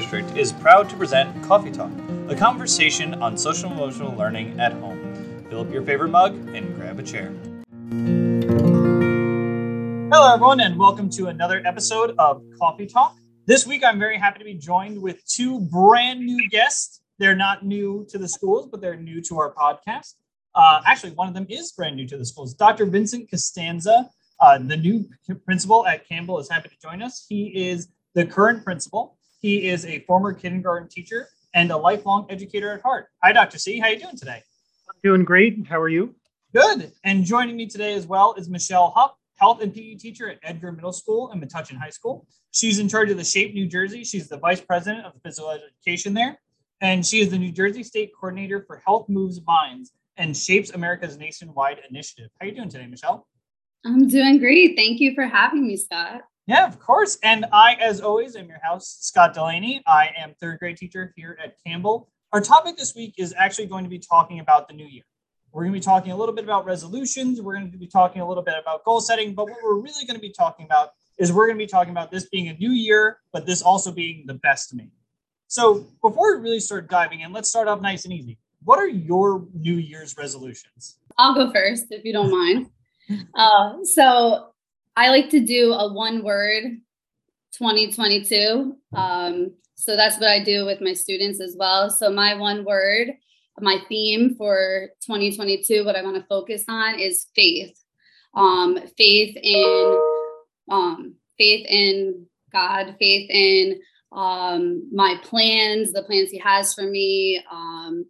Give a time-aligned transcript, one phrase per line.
[0.00, 1.90] District is proud to present Coffee Talk,
[2.28, 5.44] a conversation on social emotional learning at home.
[5.50, 7.30] Fill up your favorite mug and grab a chair.
[10.10, 13.14] Hello, everyone, and welcome to another episode of Coffee Talk.
[13.44, 17.02] This week, I'm very happy to be joined with two brand new guests.
[17.18, 20.14] They're not new to the schools, but they're new to our podcast.
[20.54, 22.54] Uh, actually, one of them is brand new to the schools.
[22.54, 22.86] Dr.
[22.86, 24.08] Vincent Costanza,
[24.40, 25.06] uh, the new
[25.44, 27.26] principal at Campbell, is happy to join us.
[27.28, 29.18] He is the current principal.
[29.40, 33.06] He is a former kindergarten teacher and a lifelong educator at heart.
[33.22, 33.58] Hi, Dr.
[33.58, 33.78] C.
[33.78, 34.42] How are you doing today?
[34.88, 35.66] I'm doing great.
[35.66, 36.14] How are you?
[36.54, 36.92] Good.
[37.04, 40.72] And joining me today as well is Michelle Hupp, health and PE teacher at Edgar
[40.72, 42.26] Middle School and Metuchen High School.
[42.50, 44.04] She's in charge of the Shape New Jersey.
[44.04, 46.38] She's the vice president of physical education there.
[46.82, 51.16] And she is the New Jersey State Coordinator for Health Moves Minds and Shapes America's
[51.16, 52.30] nationwide initiative.
[52.38, 53.26] How are you doing today, Michelle?
[53.86, 54.76] I'm doing great.
[54.76, 56.20] Thank you for having me, Scott.
[56.46, 57.18] Yeah, of course.
[57.22, 59.82] And I, as always, am your host, Scott Delaney.
[59.86, 62.08] I am third grade teacher here at Campbell.
[62.32, 65.04] Our topic this week is actually going to be talking about the new year.
[65.52, 67.40] We're going to be talking a little bit about resolutions.
[67.40, 69.34] We're going to be talking a little bit about goal setting.
[69.34, 71.90] But what we're really going to be talking about is we're going to be talking
[71.90, 74.90] about this being a new year, but this also being the best me.
[75.48, 78.38] So before we really start diving in, let's start off nice and easy.
[78.62, 80.96] What are your New Year's resolutions?
[81.18, 82.70] I'll go first if you don't mind.
[83.34, 84.49] Uh, so
[85.00, 86.62] I like to do a one word
[87.52, 88.76] 2022.
[88.94, 91.88] Um, so that's what I do with my students as well.
[91.88, 93.14] So my one word,
[93.58, 97.82] my theme for 2022, what I want to focus on is faith.
[98.34, 100.00] Um, faith in
[100.70, 103.80] um, faith in God, faith in
[104.12, 108.04] um, my plans, the plans He has for me, um,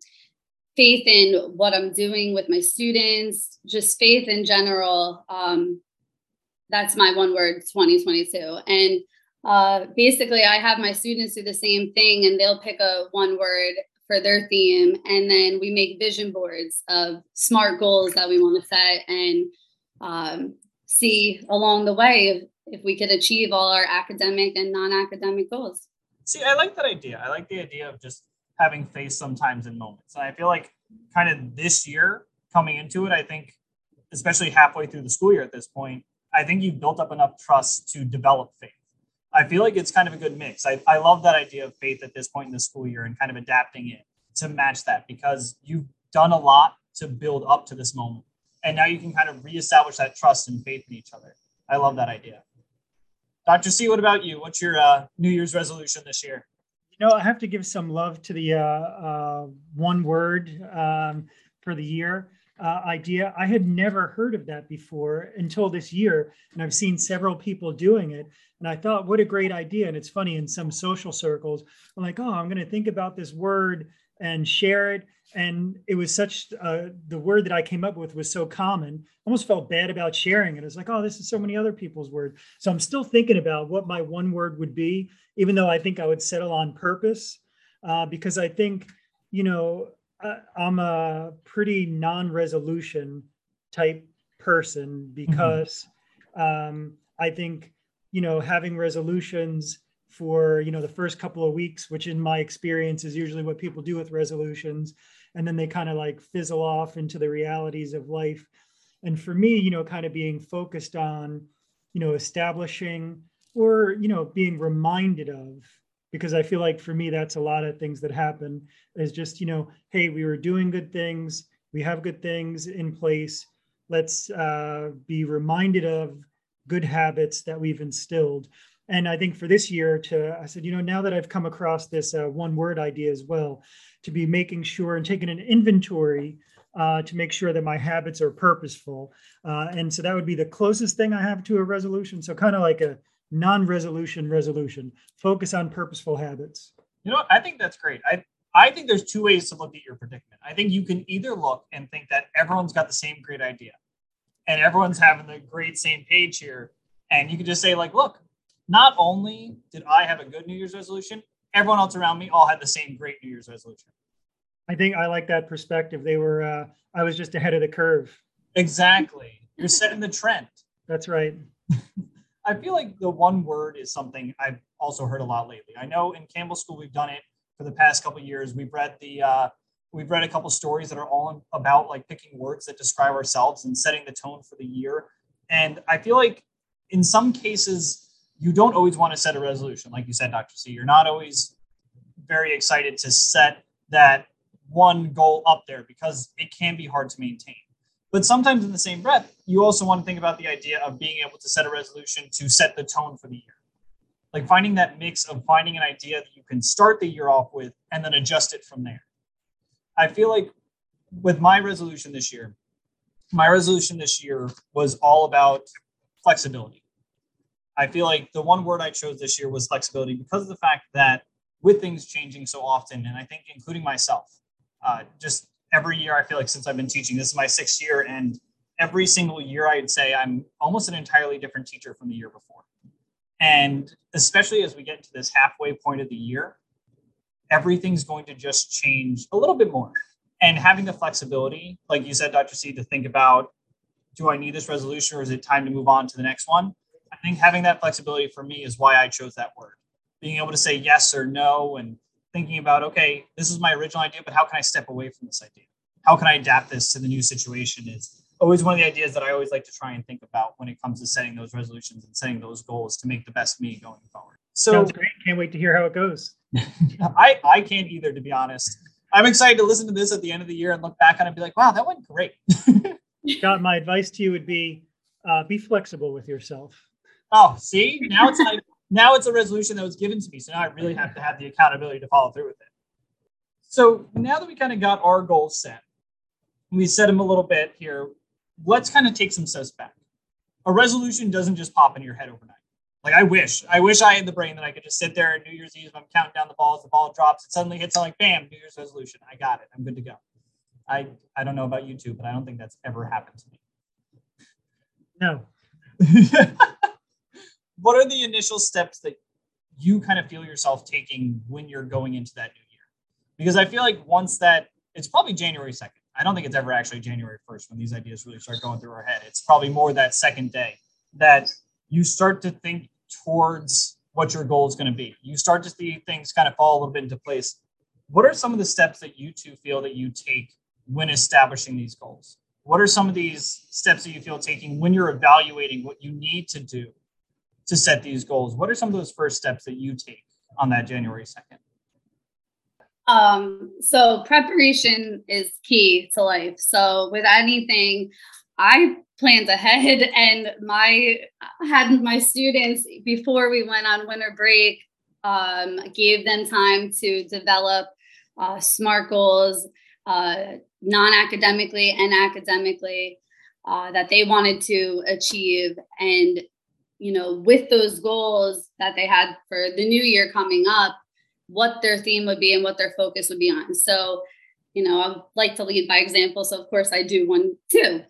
[0.77, 5.25] faith in what I'm doing with my students, just faith in general.
[5.29, 5.81] Um,
[6.71, 9.01] that's my one word 2022 and
[9.45, 13.39] uh, basically i have my students do the same thing and they'll pick a one
[13.39, 13.75] word
[14.07, 18.61] for their theme and then we make vision boards of smart goals that we want
[18.61, 19.47] to set and
[20.01, 20.55] um,
[20.87, 25.87] see along the way if, if we could achieve all our academic and non-academic goals.
[26.25, 27.23] See i like that idea.
[27.25, 28.25] I like the idea of just
[28.59, 30.17] having faith sometimes in moments.
[30.17, 30.73] And i feel like
[31.15, 33.53] kind of this year coming into it i think
[34.13, 37.39] especially halfway through the school year at this point I think you've built up enough
[37.39, 38.71] trust to develop faith.
[39.33, 40.67] I feel like it's kind of a good mix.
[40.67, 43.19] I, I love that idea of faith at this point in the school year and
[43.19, 44.03] kind of adapting it
[44.37, 48.25] to match that because you've done a lot to build up to this moment.
[48.65, 51.35] And now you can kind of reestablish that trust and faith in each other.
[51.69, 52.43] I love that idea.
[53.47, 53.71] Dr.
[53.71, 54.41] C, what about you?
[54.41, 56.47] What's your uh, New Year's resolution this year?
[56.91, 61.29] You know, I have to give some love to the uh, uh, one word um,
[61.63, 62.29] for the year
[62.61, 63.35] uh, idea.
[63.39, 67.73] I had never heard of that before until this year, and I've seen several people
[67.73, 68.27] doing it.
[68.59, 69.89] And I thought, what a great idea!
[69.89, 71.63] And it's funny in some social circles,
[71.97, 73.89] I'm like, oh, I'm going to think about this word
[74.21, 75.07] and share it.
[75.35, 79.05] And it was such uh, the word that I came up with was so common.
[79.05, 80.65] I almost felt bad about sharing it.
[80.65, 82.37] It's like, oh, this is so many other people's word.
[82.59, 86.01] So I'm still thinking about what my one word would be, even though I think
[86.01, 87.39] I would settle on purpose,
[87.83, 88.89] uh, because I think,
[89.31, 89.89] you know,
[90.57, 93.23] I'm a pretty non-resolution
[93.73, 94.07] type
[94.39, 95.31] person mm-hmm.
[95.31, 95.87] because
[96.37, 96.69] mm-hmm.
[96.69, 97.73] um, I think
[98.13, 102.39] you know having resolutions for you know the first couple of weeks, which in my
[102.39, 104.95] experience is usually what people do with resolutions,
[105.35, 108.47] and then they kind of like fizzle off into the realities of life.
[109.03, 111.47] And for me, you know, kind of being focused on
[111.93, 113.23] you know establishing
[113.55, 115.65] or you know being reminded of
[116.13, 118.67] because I feel like for me, that's a lot of things that happen
[118.97, 121.49] is just, you know, hey, we were doing good things.
[121.73, 123.47] We have good things in place.
[123.89, 126.19] Let's uh, be reminded of
[126.69, 128.49] good habits that we've instilled.
[128.89, 131.47] And I think for this year, to I said, you know, now that I've come
[131.47, 133.63] across this uh, one word idea as well,
[134.03, 136.39] to be making sure and taking an inventory
[136.79, 139.13] uh, to make sure that my habits are purposeful.
[139.45, 142.23] Uh, and so that would be the closest thing I have to a resolution.
[142.23, 142.99] So kind of like a
[143.31, 144.93] non-resolution resolution.
[145.17, 146.73] Focus on purposeful habits.
[147.05, 148.01] You know, I think that's great.
[148.05, 148.25] I
[148.55, 150.41] I think there's two ways to look at your predicament.
[150.45, 153.73] I think you can either look and think that everyone's got the same great idea
[154.49, 156.73] and everyone's having the great same page here.
[157.11, 158.19] And you can just say, like, look,
[158.69, 161.23] not only did I have a good New Year's resolution,
[161.55, 163.89] everyone else around me all had the same great New Year's resolution.
[164.69, 166.03] I think I like that perspective.
[166.03, 168.17] They were, uh, I was just ahead of the curve.
[168.57, 169.41] Exactly.
[169.57, 170.49] You're setting the trend.
[170.89, 171.35] That's right.
[172.45, 175.75] I feel like the one word is something I've also heard a lot lately.
[175.81, 177.21] I know in Campbell School we've done it
[177.59, 178.55] for the past couple years.
[178.55, 179.49] We've read the uh,
[179.93, 183.65] we've read a couple stories that are all about like picking words that describe ourselves
[183.65, 185.07] and setting the tone for the year.
[185.51, 186.43] And I feel like
[186.91, 188.09] in some cases
[188.39, 190.57] you don't always want to set a resolution, like you said, Dr.
[190.57, 190.71] C.
[190.71, 191.57] You're not always
[192.27, 194.27] very excited to set that
[194.69, 197.57] one goal up there because it can be hard to maintain.
[198.13, 200.99] But sometimes, in the same breath, you also want to think about the idea of
[200.99, 203.55] being able to set a resolution to set the tone for the year.
[204.35, 207.51] Like finding that mix of finding an idea that you can start the year off
[207.53, 209.05] with and then adjust it from there.
[209.97, 210.51] I feel like
[211.23, 212.57] with my resolution this year,
[213.33, 215.63] my resolution this year was all about
[216.23, 216.83] flexibility.
[217.77, 220.57] I feel like the one word I chose this year was flexibility because of the
[220.57, 221.23] fact that
[221.63, 224.25] with things changing so often, and I think including myself,
[224.85, 227.81] uh, just every year I feel like since I've been teaching, this is my sixth
[227.81, 228.39] year, and
[228.79, 232.63] every single year I'd say I'm almost an entirely different teacher from the year before.
[233.41, 236.57] And especially as we get to this halfway point of the year,
[237.51, 239.93] everything's going to just change a little bit more.
[240.43, 242.55] And having the flexibility, like you said, Dr.
[242.55, 243.53] C, to think about
[244.17, 246.49] do I need this resolution or is it time to move on to the next
[246.49, 246.75] one?
[247.13, 249.75] I think having that flexibility for me is why I chose that word.
[250.21, 251.97] Being able to say yes or no and
[252.33, 255.27] thinking about, okay, this is my original idea, but how can I step away from
[255.27, 255.65] this idea?
[256.05, 257.89] How can I adapt this to the new situation?
[257.89, 260.55] Is always one of the ideas that I always like to try and think about
[260.57, 263.61] when it comes to setting those resolutions and setting those goals to make the best
[263.61, 264.39] me going forward.
[264.55, 265.11] So Sounds great.
[265.25, 266.35] Can't wait to hear how it goes.
[266.57, 268.79] I, I can't either, to be honest.
[269.13, 271.21] I'm excited to listen to this at the end of the year and look back
[271.21, 272.33] on it and be like, wow, that went great.
[273.29, 274.85] Scott, my advice to you would be
[275.29, 276.81] uh, be flexible with yourself.
[277.33, 278.61] Oh, see, now it's like
[278.91, 280.41] now it's a resolution that was given to me.
[280.41, 282.69] So now I really have to have the accountability to follow through with it.
[283.63, 285.83] So now that we kind of got our goals set,
[286.73, 288.09] we set them a little bit here.
[288.65, 289.95] Let's kind of take some steps back.
[290.67, 292.57] A resolution doesn't just pop in your head overnight.
[293.05, 295.35] Like I wish, I wish I had the brain that I could just sit there
[295.35, 297.97] and New Year's Eve, I'm counting down the balls, the ball drops, it suddenly hits,
[297.97, 299.21] I'm like, bam, New Year's resolution.
[299.31, 299.69] I got it.
[299.75, 300.15] I'm good to go.
[300.89, 301.07] I
[301.37, 303.61] I don't know about you two, but I don't think that's ever happened to me.
[305.21, 305.47] No.
[307.81, 309.15] what are the initial steps that
[309.79, 312.85] you kind of feel yourself taking when you're going into that new year?
[313.39, 315.91] Because I feel like once that it's probably January 2nd.
[316.17, 318.93] I don't think it's ever actually January 1st when these ideas really start going through
[318.93, 319.23] our head.
[319.27, 320.75] It's probably more that second day
[321.15, 321.51] that
[321.89, 322.91] you start to think
[323.25, 325.17] towards what your goal is going to be.
[325.23, 327.61] You start to see things kind of fall a little bit into place.
[328.11, 330.53] What are some of the steps that you two feel that you take
[330.87, 332.39] when establishing these goals?
[332.65, 336.11] What are some of these steps that you feel taking when you're evaluating what you
[336.11, 336.93] need to do
[337.71, 338.57] to set these goals?
[338.57, 340.25] What are some of those first steps that you take
[340.59, 341.59] on that January 2nd?
[343.07, 346.57] Um, so preparation is key to life.
[346.59, 348.11] So with anything,
[348.59, 351.19] I planned ahead and my
[351.69, 354.83] had my students before we went on winter break
[355.23, 357.87] um, gave them time to develop
[358.37, 359.69] uh, smart goals
[360.07, 363.19] uh, non-academically and academically
[363.65, 366.41] uh, that they wanted to achieve and
[367.01, 370.97] you know with those goals that they had for the new year coming up
[371.49, 373.75] what their theme would be and what their focus would be on.
[373.75, 374.23] So
[374.75, 376.45] you know i like to lead by example.
[376.45, 378.03] So of course i do one too.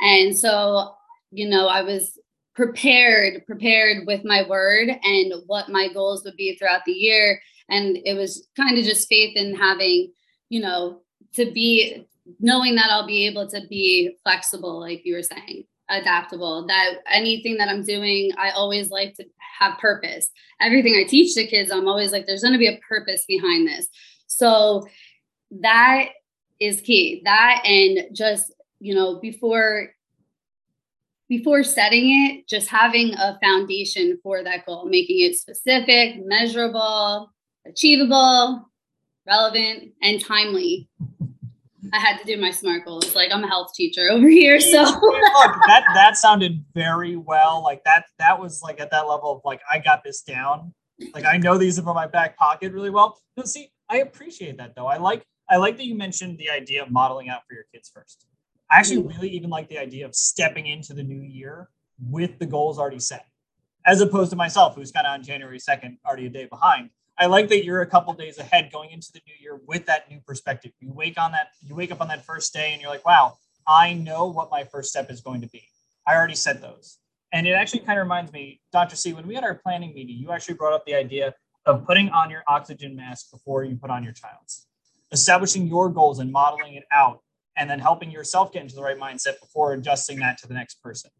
[0.00, 0.94] And so
[1.30, 2.18] you know i was
[2.54, 7.40] prepared prepared with my word and what my goals would be throughout the year.
[7.68, 10.12] And it was kind of just faith in having
[10.48, 11.02] you know
[11.34, 12.06] to be
[12.40, 17.56] knowing that I'll be able to be flexible, like you were saying, adaptable, that anything
[17.58, 19.24] that I'm doing, I always like to
[19.58, 20.28] have purpose.
[20.60, 23.66] Everything I teach the kids, I'm always like, there's going to be a purpose behind
[23.66, 23.88] this.
[24.26, 24.86] So
[25.50, 26.10] that
[26.60, 27.22] is key.
[27.24, 29.90] That and just, you know, before
[31.28, 37.30] before setting it, just having a foundation for that goal, making it specific, measurable,
[37.66, 38.70] achievable,
[39.26, 40.88] relevant, and timely
[41.92, 43.14] I had to do my SMART goals.
[43.14, 47.62] Like I'm a health teacher over here, so that that sounded very well.
[47.62, 50.74] Like that that was like at that level of like I got this down.
[51.14, 53.18] Like I know these are from my back pocket really well.
[53.36, 54.86] No, see, I appreciate that though.
[54.86, 57.90] I like I like that you mentioned the idea of modeling out for your kids
[57.92, 58.26] first.
[58.70, 59.08] I actually mm.
[59.08, 61.70] really even like the idea of stepping into the new year
[62.10, 63.26] with the goals already set,
[63.86, 66.90] as opposed to myself, who's kind of on January 2nd, already a day behind.
[67.20, 70.08] I like that you're a couple days ahead going into the new year with that
[70.08, 70.70] new perspective.
[70.78, 73.38] You wake on that, you wake up on that first day and you're like, wow,
[73.66, 75.64] I know what my first step is going to be.
[76.06, 76.98] I already said those.
[77.32, 78.94] And it actually kind of reminds me, Dr.
[78.94, 81.34] C, when we had our planning meeting, you actually brought up the idea
[81.66, 84.66] of putting on your oxygen mask before you put on your child's,
[85.10, 87.20] establishing your goals and modeling it out,
[87.56, 90.80] and then helping yourself get into the right mindset before adjusting that to the next
[90.82, 91.10] person.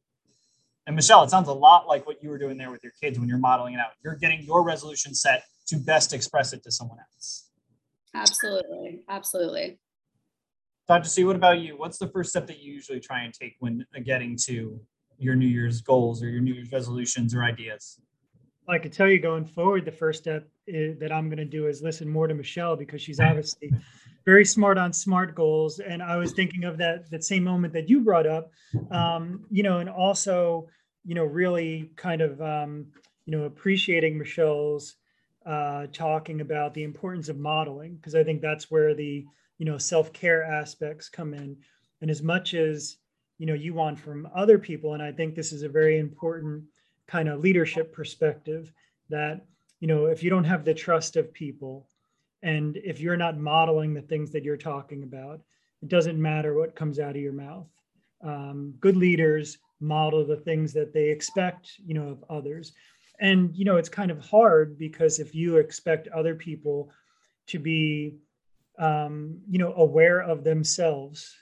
[0.86, 3.18] And Michelle, it sounds a lot like what you were doing there with your kids
[3.18, 3.90] when you're modeling it out.
[4.02, 7.50] You're getting your resolution set to best express it to someone else.
[8.14, 9.00] Absolutely.
[9.08, 9.78] Absolutely.
[10.88, 11.08] Dr.
[11.08, 11.76] C, what about you?
[11.76, 14.80] What's the first step that you usually try and take when getting to
[15.18, 18.00] your New Year's goals or your New Year's resolutions or ideas?
[18.68, 21.66] I could tell you going forward, the first step is, that I'm going to do
[21.66, 23.72] is listen more to Michelle because she's obviously
[24.26, 25.78] very smart on smart goals.
[25.78, 28.50] And I was thinking of that that same moment that you brought up,
[28.90, 30.68] um, you know, and also,
[31.04, 32.86] you know, really kind of, um,
[33.24, 34.96] you know, appreciating Michelle's
[35.46, 39.24] uh, talking about the importance of modeling because I think that's where the
[39.58, 41.56] you know self care aspects come in.
[42.00, 42.96] And as much as
[43.38, 46.64] you know you want from other people, and I think this is a very important
[47.06, 48.72] kind of leadership perspective
[49.08, 49.46] that
[49.80, 51.88] you know if you don't have the trust of people
[52.42, 55.40] and if you're not modeling the things that you're talking about
[55.82, 57.66] it doesn't matter what comes out of your mouth
[58.22, 62.72] um, good leaders model the things that they expect you know of others
[63.20, 66.90] and you know it's kind of hard because if you expect other people
[67.46, 68.16] to be
[68.78, 71.34] um, you know aware of themselves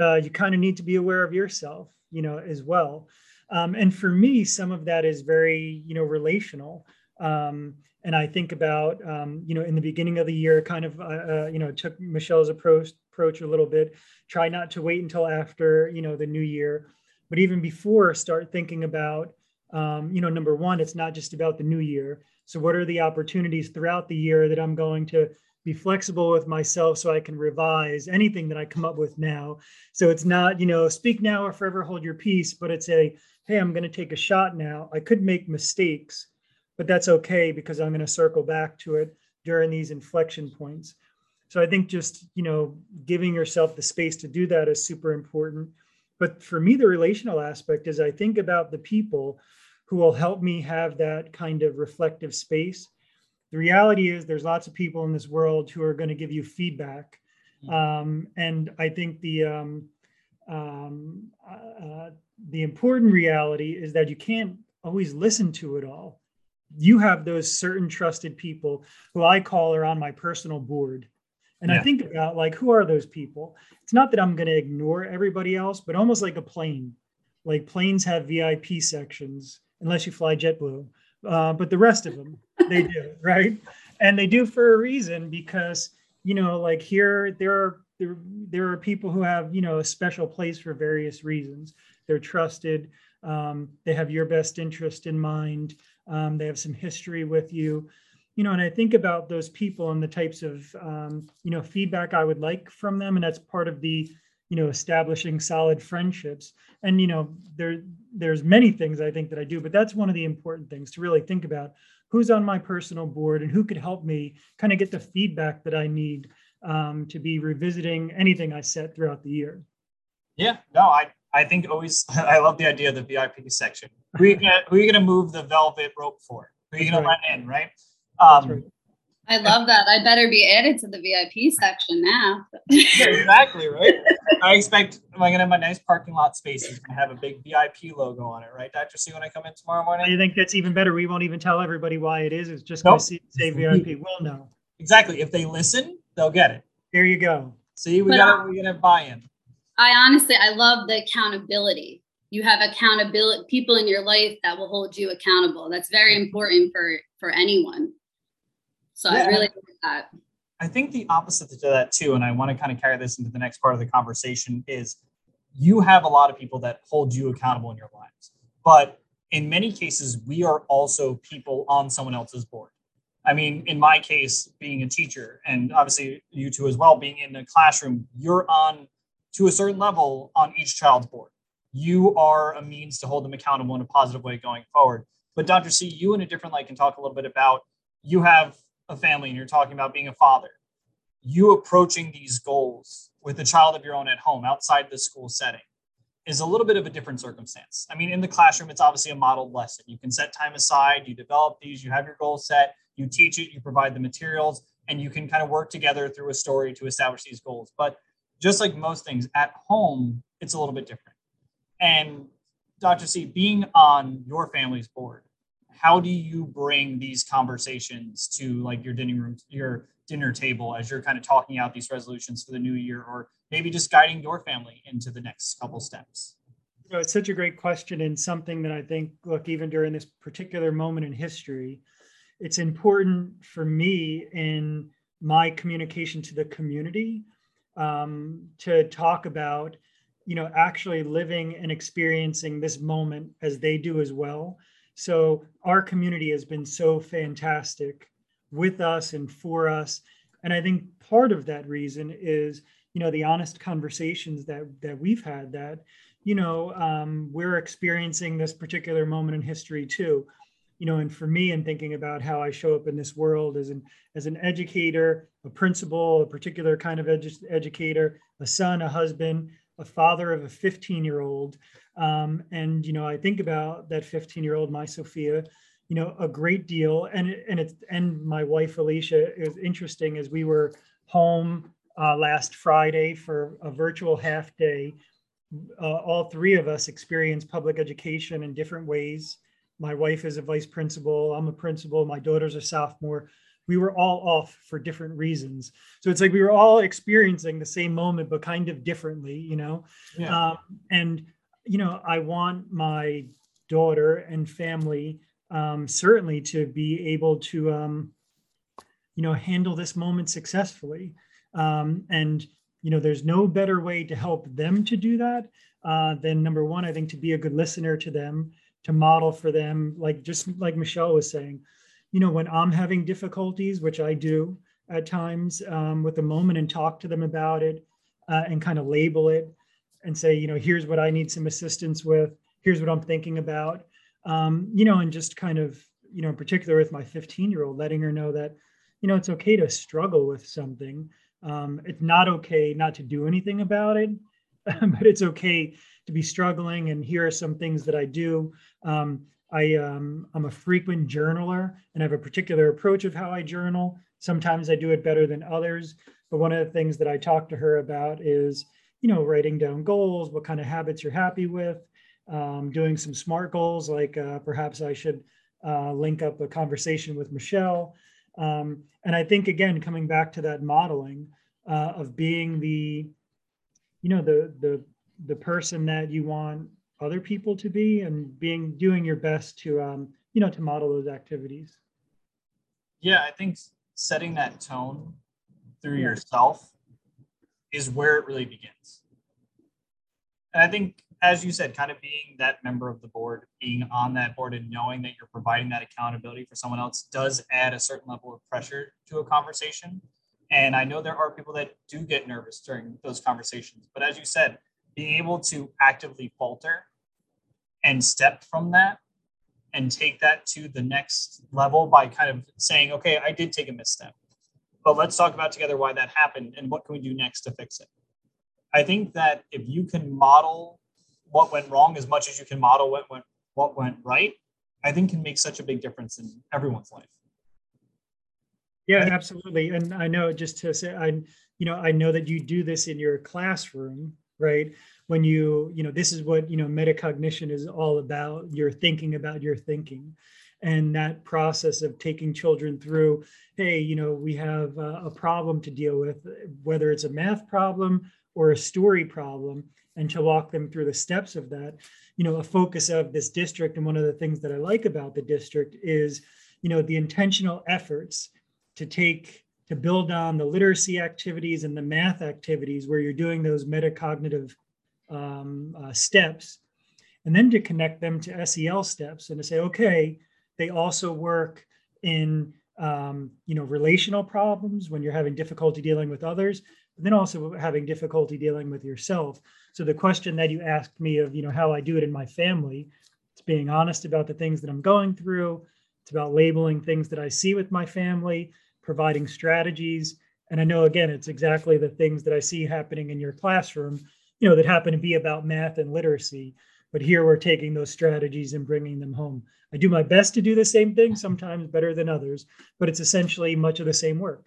[0.00, 3.08] uh, you kind of need to be aware of yourself you know as well
[3.50, 6.86] um, and for me, some of that is very, you know, relational.
[7.20, 10.84] Um, and I think about, um, you know, in the beginning of the year, kind
[10.84, 13.94] of, uh, uh, you know, took Michelle's approach approach a little bit.
[14.28, 16.88] Try not to wait until after, you know, the new year,
[17.30, 19.32] but even before, start thinking about,
[19.76, 22.22] um, you know, number one, it's not just about the new year.
[22.46, 25.28] So, what are the opportunities throughout the year that I'm going to
[25.66, 29.58] be flexible with myself so I can revise anything that I come up with now.
[29.92, 33.16] So it's not, you know, speak now or forever hold your peace, but it's a,
[33.48, 34.88] hey, I'm going to take a shot now.
[34.94, 36.28] I could make mistakes,
[36.78, 40.94] but that's okay because I'm going to circle back to it during these inflection points.
[41.48, 45.14] So I think just, you know, giving yourself the space to do that is super
[45.14, 45.70] important.
[46.20, 49.40] But for me, the relational aspect is I think about the people
[49.86, 52.88] who will help me have that kind of reflective space.
[53.52, 56.32] The reality is there's lots of people in this world who are going to give
[56.32, 57.20] you feedback.
[57.64, 57.74] Mm-hmm.
[57.74, 59.88] Um, and I think the um,
[60.48, 62.10] um, uh,
[62.50, 66.20] the important reality is that you can't always listen to it all.
[66.76, 71.08] You have those certain trusted people who I call are on my personal board.
[71.62, 71.80] And yeah.
[71.80, 73.56] I think about like, who are those people?
[73.82, 76.94] It's not that I'm going to ignore everybody else, but almost like a plane.
[77.44, 80.86] Like planes have VIP sections, unless you fly JetBlue.
[81.26, 83.56] Uh, but the rest of them, they do, right?
[84.00, 85.90] And they do for a reason because,
[86.24, 88.16] you know, like here, there are there,
[88.50, 91.74] there are people who have you know a special place for various reasons.
[92.06, 92.90] They're trusted.
[93.22, 95.76] Um, they have your best interest in mind.
[96.06, 97.88] Um, they have some history with you.
[98.34, 101.62] You know and i think about those people and the types of um, you know
[101.62, 104.10] feedback i would like from them and that's part of the
[104.48, 106.52] you know establishing solid friendships.
[106.82, 107.82] And you know there
[108.18, 110.90] there's many things i think that i do but that's one of the important things
[110.90, 111.72] to really think about
[112.10, 115.62] who's on my personal board and who could help me kind of get the feedback
[115.64, 116.28] that i need
[116.66, 119.62] um, to be revisiting anything I set throughout the year.
[120.36, 123.88] Yeah, no, I I think always I love the idea of the VIP section.
[124.16, 126.50] Who are you gonna who are you gonna move the velvet rope for?
[126.72, 127.70] Who are you gonna let in, right?
[128.18, 128.62] Um, right.
[129.28, 129.86] I love that.
[129.88, 132.46] I better be added to the VIP section now.
[132.70, 133.94] yeah, exactly, right?
[134.42, 137.42] I expect am I gonna have my nice parking lot spaces and have a big
[137.42, 138.98] VIP logo on it, right, Dr.
[138.98, 140.06] C, when I come in tomorrow morning?
[140.12, 140.92] I think that's even better.
[140.92, 142.48] We won't even tell everybody why it is.
[142.48, 143.00] It's just nope.
[143.00, 143.98] gonna say VIP.
[144.00, 144.48] We'll know.
[144.78, 145.20] Exactly.
[145.20, 146.62] If they listen, they'll get it.
[146.92, 147.52] There you go.
[147.74, 148.50] See, we got it.
[148.50, 149.22] we gonna buy in.
[149.78, 152.02] I honestly, I love the accountability.
[152.30, 155.68] You have accountability, people in your life that will hold you accountable.
[155.68, 157.92] That's very important for for anyone.
[158.96, 159.24] So yeah.
[159.24, 160.08] I really like that.
[160.58, 163.18] I think the opposite to that too, and I want to kind of carry this
[163.18, 164.96] into the next part of the conversation is
[165.54, 168.32] you have a lot of people that hold you accountable in your lives,
[168.64, 172.70] but in many cases, we are also people on someone else's board.
[173.26, 177.18] I mean, in my case, being a teacher, and obviously you two as well, being
[177.18, 178.88] in a classroom, you're on
[179.34, 181.30] to a certain level on each child's board.
[181.72, 185.04] You are a means to hold them accountable in a positive way going forward.
[185.34, 185.68] But Dr.
[185.68, 187.60] C, you in a different light can talk a little bit about
[188.02, 188.56] you have
[188.88, 190.50] a family and you're talking about being a father.
[191.22, 195.28] You approaching these goals with a child of your own at home outside the school
[195.28, 195.60] setting
[196.26, 197.86] is a little bit of a different circumstance.
[197.90, 199.84] I mean, in the classroom, it's obviously a modeled lesson.
[199.88, 203.38] You can set time aside, you develop these, you have your goals set, you teach
[203.38, 206.72] it, you provide the materials, and you can kind of work together through a story
[206.74, 207.72] to establish these goals.
[207.78, 207.96] But
[208.40, 211.16] just like most things at home, it's a little bit different.
[211.80, 212.26] And
[212.80, 213.06] Dr.
[213.06, 215.22] C, being on your family's board,
[215.80, 220.90] how do you bring these conversations to like your dinner room, your dinner table as
[220.90, 224.22] you're kind of talking out these resolutions for the new year, or maybe just guiding
[224.22, 226.36] your family into the next couple steps?
[226.84, 229.92] You know, it's such a great question and something that I think, look, even during
[229.92, 231.80] this particular moment in history,
[232.38, 234.90] it's important for me in
[235.20, 237.24] my communication to the community
[237.76, 239.76] um, to talk about
[240.26, 244.58] you know actually living and experiencing this moment as they do as well
[244.96, 248.10] So our community has been so fantastic
[248.50, 250.00] with us and for us.
[250.42, 252.62] And I think part of that reason is,
[252.94, 255.80] you know, the honest conversations that that we've had that,
[256.24, 260.26] you know, um, we're experiencing this particular moment in history too
[260.78, 263.56] you know and for me and thinking about how i show up in this world
[263.56, 263.82] as an
[264.14, 269.48] as an educator a principal a particular kind of edu- educator a son a husband
[269.78, 271.58] a father of a 15 year old
[271.96, 275.44] um, and you know i think about that 15 year old my sophia
[275.88, 280.30] you know a great deal and and it's and my wife alicia is interesting as
[280.30, 280.72] we were
[281.06, 284.94] home uh, last friday for a virtual half day
[285.80, 289.38] uh, all three of us experience public education in different ways
[289.78, 291.34] my wife is a vice principal.
[291.34, 292.04] I'm a principal.
[292.04, 293.28] My daughter's a sophomore.
[293.68, 295.72] We were all off for different reasons.
[296.00, 299.56] So it's like we were all experiencing the same moment, but kind of differently, you
[299.56, 299.84] know?
[300.18, 300.50] Yeah.
[300.50, 300.58] Um,
[300.90, 301.26] and,
[301.64, 303.26] you know, I want my
[303.68, 305.20] daughter and family
[305.50, 308.12] um, certainly to be able to, um,
[309.14, 311.14] you know, handle this moment successfully.
[311.54, 312.46] Um, and,
[312.82, 315.48] you know, there's no better way to help them to do that
[315.84, 318.52] uh, than number one, I think to be a good listener to them
[318.86, 321.58] to model for them like just like michelle was saying
[322.16, 324.56] you know when i'm having difficulties which i do
[324.88, 327.84] at times um, with a moment and talk to them about it
[328.30, 329.54] uh, and kind of label it
[330.02, 332.34] and say you know here's what i need some assistance with.
[332.62, 333.84] Here's what i'm thinking about.
[334.24, 335.78] Um, you know and just kind of
[336.10, 338.56] you know in particular with my 15 year old letting her know that
[339.02, 341.10] you know it's okay to struggle with something.
[341.42, 344.08] Um, it's not okay not to do anything about it
[344.64, 348.54] but it's okay to be struggling and here are some things that i do.
[348.84, 353.30] Um, I, um, I'm a frequent journaler and I have a particular approach of how
[353.30, 353.98] I journal.
[354.18, 355.94] Sometimes I do it better than others.
[356.30, 358.64] But one of the things that I talk to her about is,
[359.00, 361.78] you know, writing down goals, what kind of habits you're happy with,
[362.28, 365.22] um, doing some SMART goals, like uh, perhaps I should
[365.64, 367.94] uh, link up a conversation with Michelle.
[368.38, 371.28] Um, and I think, again, coming back to that modeling
[371.68, 373.06] uh, of being the,
[374.02, 374.84] you know, the, the,
[375.26, 376.68] the person that you want
[377.00, 380.92] other people to be and being doing your best to um, you know to model
[380.92, 381.76] those activities.
[383.00, 383.58] Yeah i think
[383.94, 385.14] setting that tone
[385.82, 386.72] through yourself
[387.72, 389.02] is where it really begins.
[390.54, 393.88] And i think as you said kind of being that member of the board being
[393.90, 397.72] on that board and knowing that you're providing that accountability for someone else does add
[397.72, 400.00] a certain level of pressure to a conversation.
[400.50, 404.18] And i know there are people that do get nervous during those conversations but as
[404.18, 404.58] you said
[404.96, 406.84] being able to actively falter
[407.84, 408.98] and step from that
[409.74, 413.68] and take that to the next level by kind of saying, okay, I did take
[413.68, 414.14] a misstep,
[414.84, 417.50] but let's talk about together why that happened and what can we do next to
[417.52, 417.88] fix it.
[418.74, 420.80] I think that if you can model
[421.30, 424.34] what went wrong as much as you can model what went what went right,
[424.84, 427.06] I think can make such a big difference in everyone's life.
[428.86, 429.70] Yeah, absolutely.
[429.70, 431.06] And I know just to say, I,
[431.58, 434.72] you know, I know that you do this in your classroom, right?
[435.06, 438.46] When you, you know, this is what, you know, metacognition is all about.
[438.52, 440.16] You're thinking about your thinking.
[440.62, 443.24] And that process of taking children through,
[443.56, 446.26] hey, you know, we have a, problem to deal with,
[446.62, 449.64] whether it's a math problem or a story problem,
[449.96, 451.74] and to walk them through the steps of that.
[452.16, 454.86] You know, a focus of this district, and one of the things that I like
[454.86, 456.22] about the district is,
[456.62, 458.30] you know, the intentional efforts
[458.76, 463.42] to take to build on the literacy activities and the math activities where you're doing
[463.42, 464.54] those metacognitive
[465.10, 466.58] um, uh, steps,
[467.24, 470.18] and then to connect them to SEL steps and to say, okay,
[470.58, 471.66] they also work
[472.02, 476.62] in um, you know relational problems when you're having difficulty dealing with others,
[476.94, 479.40] but then also having difficulty dealing with yourself.
[479.72, 482.12] So the question that you asked me of you know how I do it in
[482.12, 482.88] my family,
[483.32, 485.62] it's being honest about the things that I'm going through.
[486.02, 488.52] It's about labeling things that I see with my family
[488.86, 490.16] providing strategies.
[490.50, 494.00] And I know, again, it's exactly the things that I see happening in your classroom,
[494.38, 496.54] you know, that happen to be about math and literacy.
[496.92, 499.42] But here we're taking those strategies and bringing them home.
[499.74, 502.46] I do my best to do the same thing, sometimes better than others,
[502.78, 504.46] but it's essentially much of the same work.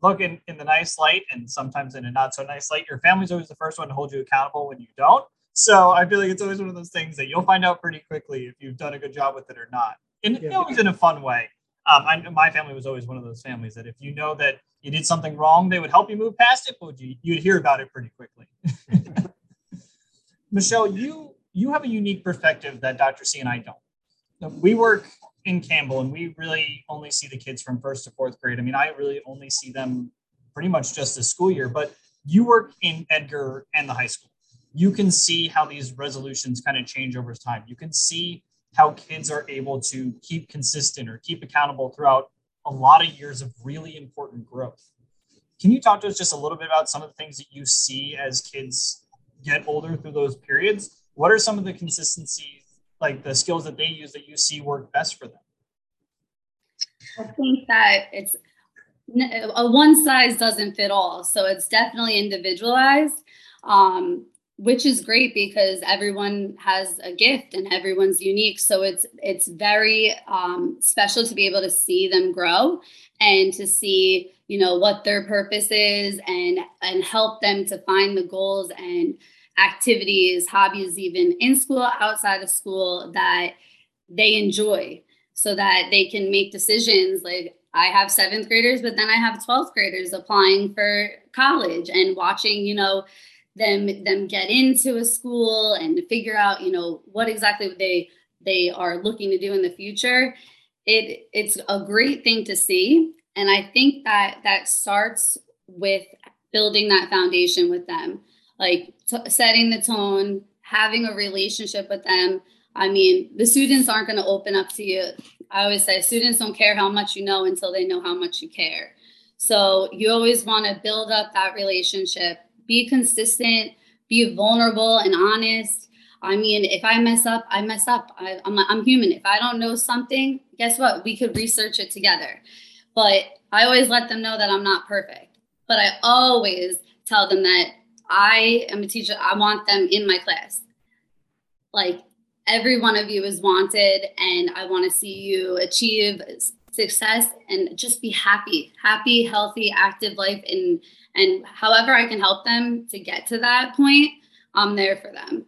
[0.00, 3.00] Look, in, in the nice light and sometimes in a not so nice light, your
[3.00, 5.26] family's always the first one to hold you accountable when you don't.
[5.54, 8.04] So I feel like it's always one of those things that you'll find out pretty
[8.08, 9.96] quickly if you've done a good job with it or not.
[10.22, 10.56] And yeah.
[10.56, 11.48] always in a fun way
[11.86, 14.60] um, I, my family was always one of those families that if you know that
[14.80, 17.58] you did something wrong, they would help you move past it, but you, you'd hear
[17.58, 18.46] about it pretty quickly.
[20.52, 23.24] Michelle, you you have a unique perspective that Dr.
[23.24, 24.60] C and I don't.
[24.60, 25.06] We work
[25.44, 28.58] in Campbell and we really only see the kids from first to fourth grade.
[28.58, 30.10] I mean, I really only see them
[30.54, 31.94] pretty much just this school year, but
[32.24, 34.30] you work in Edgar and the high school.
[34.72, 37.64] You can see how these resolutions kind of change over time.
[37.66, 38.43] You can see
[38.74, 42.30] how kids are able to keep consistent or keep accountable throughout
[42.66, 44.90] a lot of years of really important growth.
[45.60, 47.46] Can you talk to us just a little bit about some of the things that
[47.50, 49.06] you see as kids
[49.44, 51.02] get older through those periods?
[51.14, 52.62] What are some of the consistencies,
[53.00, 55.38] like the skills that they use that you see work best for them?
[57.18, 58.36] I think that it's
[59.54, 61.22] a one size doesn't fit all.
[61.22, 63.14] So it's definitely individualized.
[63.62, 64.26] Um,
[64.56, 68.60] which is great because everyone has a gift and everyone's unique.
[68.60, 72.80] So it's it's very um, special to be able to see them grow
[73.20, 78.16] and to see you know what their purpose is and and help them to find
[78.16, 79.14] the goals and
[79.58, 83.52] activities hobbies even in school outside of school that
[84.08, 85.00] they enjoy
[85.32, 87.22] so that they can make decisions.
[87.22, 92.16] Like I have seventh graders, but then I have 12th graders applying for college and
[92.16, 93.04] watching, you know,
[93.56, 98.08] them them get into a school and figure out you know what exactly they
[98.44, 100.34] they are looking to do in the future.
[100.86, 103.14] It it's a great thing to see.
[103.36, 106.06] And i think that that starts with
[106.52, 108.20] building that foundation with them.
[108.58, 112.42] Like t- setting the tone having a relationship with them.
[112.76, 115.04] I mean the students aren't going to open up to you.
[115.50, 118.42] I always say students don't care how much you know until they know how much
[118.42, 118.92] you care.
[119.36, 123.72] So you always want to build up that relationship be consistent,
[124.08, 125.88] be vulnerable and honest.
[126.22, 128.14] I mean, if I mess up, I mess up.
[128.18, 129.12] I, am I'm, I'm human.
[129.12, 131.04] If I don't know something, guess what?
[131.04, 132.40] We could research it together.
[132.94, 135.36] But I always let them know that I'm not perfect.
[135.68, 137.66] But I always tell them that
[138.08, 139.14] I am a teacher.
[139.20, 140.62] I want them in my class.
[141.72, 142.02] Like
[142.46, 146.20] every one of you is wanted, and I want to see you achieve
[146.74, 150.82] success and just be happy, happy, healthy, active life and
[151.14, 154.10] and however I can help them to get to that point,
[154.54, 155.46] I'm there for them.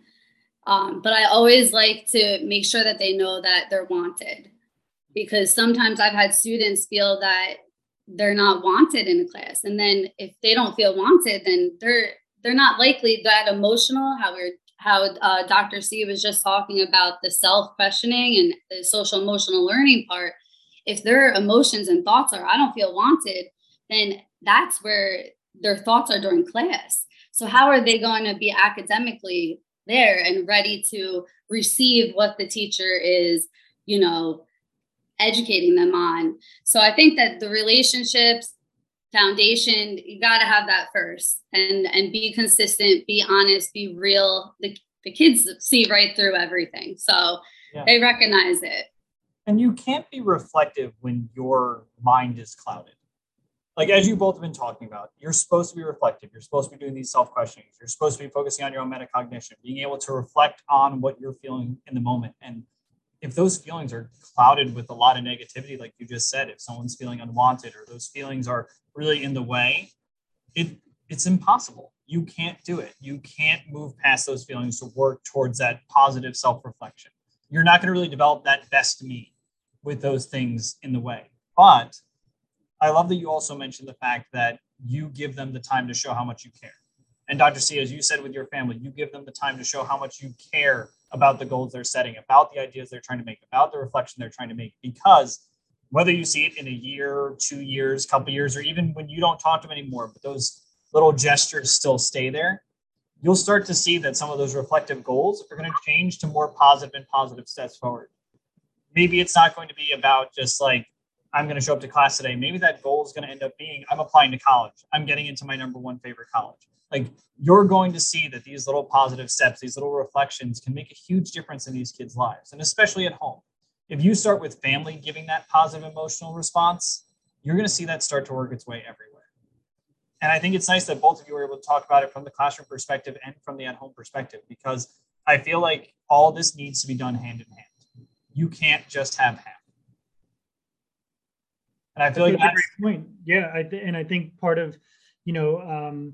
[0.66, 4.50] Um, but I always like to make sure that they know that they're wanted
[5.14, 7.54] because sometimes I've had students feel that
[8.08, 9.64] they're not wanted in a class.
[9.64, 12.10] And then if they don't feel wanted, then they're
[12.42, 15.80] they're not likely that emotional, how we're how uh, Dr.
[15.80, 20.34] C was just talking about the self questioning and the social emotional learning part.
[20.86, 23.46] If their emotions and thoughts are, I don't feel wanted,
[23.90, 25.24] then that's where
[25.60, 27.04] their thoughts are during class.
[27.32, 32.46] So how are they going to be academically there and ready to receive what the
[32.46, 33.48] teacher is,
[33.84, 34.44] you know,
[35.18, 36.38] educating them on?
[36.64, 38.54] So I think that the relationships
[39.12, 44.54] foundation you got to have that first and and be consistent be honest be real
[44.60, 47.38] the, the kids see right through everything so
[47.72, 47.84] yeah.
[47.86, 48.86] they recognize it
[49.46, 52.94] and you can't be reflective when your mind is clouded
[53.76, 56.30] like as you both have been talking about, you're supposed to be reflective.
[56.32, 57.76] You're supposed to be doing these self questionings.
[57.78, 61.20] You're supposed to be focusing on your own metacognition, being able to reflect on what
[61.20, 62.34] you're feeling in the moment.
[62.40, 62.62] And
[63.20, 66.60] if those feelings are clouded with a lot of negativity, like you just said, if
[66.60, 69.90] someone's feeling unwanted or those feelings are really in the way,
[70.54, 70.78] it
[71.10, 71.92] it's impossible.
[72.06, 72.94] You can't do it.
[72.98, 77.10] You can't move past those feelings to work towards that positive self reflection.
[77.50, 79.34] You're not going to really develop that best me
[79.86, 81.30] with those things in the way.
[81.56, 81.98] But
[82.82, 85.94] I love that you also mentioned the fact that you give them the time to
[85.94, 86.74] show how much you care.
[87.28, 87.60] And Dr.
[87.60, 89.96] C, as you said with your family, you give them the time to show how
[89.96, 93.38] much you care about the goals they're setting, about the ideas they're trying to make,
[93.50, 94.74] about the reflection they're trying to make.
[94.82, 95.40] Because
[95.90, 99.20] whether you see it in a year, two years, couple years, or even when you
[99.20, 102.62] don't talk to them anymore, but those little gestures still stay there,
[103.22, 106.26] you'll start to see that some of those reflective goals are going to change to
[106.26, 108.08] more positive and positive steps forward.
[108.96, 110.86] Maybe it's not going to be about just like
[111.32, 112.34] I'm going to show up to class today.
[112.34, 114.72] Maybe that goal is going to end up being I'm applying to college.
[114.92, 116.68] I'm getting into my number one favorite college.
[116.90, 120.90] Like you're going to see that these little positive steps, these little reflections can make
[120.90, 123.40] a huge difference in these kids' lives, and especially at home.
[123.88, 127.04] If you start with family giving that positive emotional response,
[127.42, 129.22] you're going to see that start to work its way everywhere.
[130.22, 132.12] And I think it's nice that both of you were able to talk about it
[132.12, 134.88] from the classroom perspective and from the at home perspective because
[135.26, 137.65] I feel like all this needs to be done hand in hand.
[138.36, 139.54] You can't just have half.
[141.96, 143.08] And I feel that's like that's a great point.
[143.24, 144.76] Yeah, I th- and I think part of,
[145.24, 146.12] you know, um,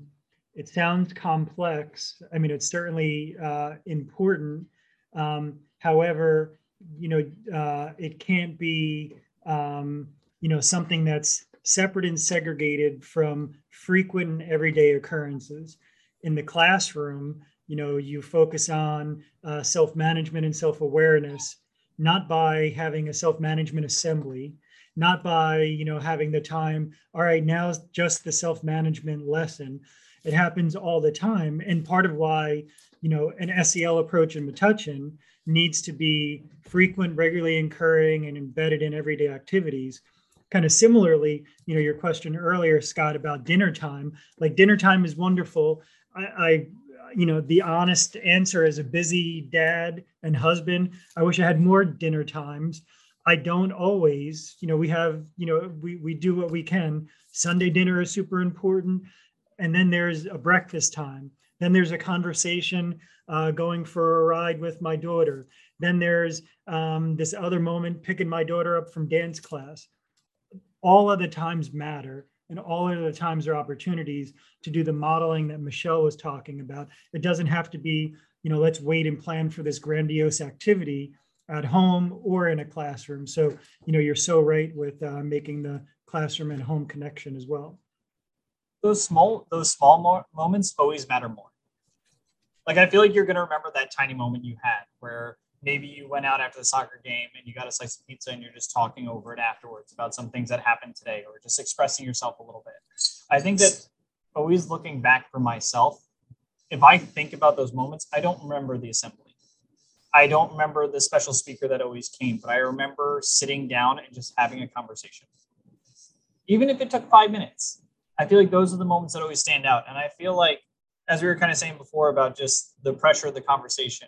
[0.55, 2.21] it sounds complex.
[2.33, 4.65] I mean, it's certainly uh, important.
[5.13, 6.57] Um, however,
[6.97, 10.07] you know, uh, it can't be, um,
[10.39, 15.77] you know, something that's separate and segregated from frequent and everyday occurrences.
[16.21, 21.57] In the classroom, you know, you focus on uh, self management and self awareness,
[21.97, 24.55] not by having a self management assembly,
[24.95, 29.79] not by you know having the time all right now just the self-management lesson
[30.23, 31.61] it happens all the time.
[31.65, 32.63] And part of why,
[33.01, 38.81] you know, an SEL approach in Metuchen needs to be frequent, regularly incurring, and embedded
[38.81, 40.01] in everyday activities.
[40.49, 44.13] Kind of similarly, you know, your question earlier, Scott, about dinner time.
[44.39, 45.81] Like dinner time is wonderful.
[46.15, 46.67] I, I
[47.15, 51.59] you know, the honest answer as a busy dad and husband, I wish I had
[51.59, 52.81] more dinner times.
[53.25, 57.07] I don't always, you know, we have, you know, we, we do what we can.
[57.31, 59.03] Sunday dinner is super important.
[59.59, 61.31] And then there's a breakfast time.
[61.59, 62.99] Then there's a conversation
[63.29, 65.47] uh, going for a ride with my daughter.
[65.79, 69.87] Then there's um, this other moment picking my daughter up from dance class.
[70.81, 74.93] All of the times matter and all of the times are opportunities to do the
[74.93, 76.89] modeling that Michelle was talking about.
[77.13, 81.13] It doesn't have to be, you know, let's wait and plan for this grandiose activity
[81.49, 83.27] at home or in a classroom.
[83.27, 87.47] So, you know, you're so right with uh, making the classroom and home connection as
[87.47, 87.79] well.
[88.81, 91.49] Those small, those small mo- moments always matter more.
[92.67, 95.87] Like I feel like you're going to remember that tiny moment you had where maybe
[95.87, 98.41] you went out after the soccer game and you got a slice of pizza and
[98.41, 102.05] you're just talking over it afterwards about some things that happened today or just expressing
[102.05, 102.75] yourself a little bit.
[103.31, 103.87] I think that
[104.35, 106.03] always looking back for myself,
[106.69, 109.35] if I think about those moments, I don't remember the assembly.
[110.13, 114.13] I don't remember the special speaker that always came, but I remember sitting down and
[114.13, 115.27] just having a conversation.
[116.47, 117.81] Even if it took five minutes,
[118.19, 119.85] I feel like those are the moments that always stand out.
[119.87, 120.59] And I feel like,
[121.09, 124.07] as we were kind of saying before about just the pressure of the conversation,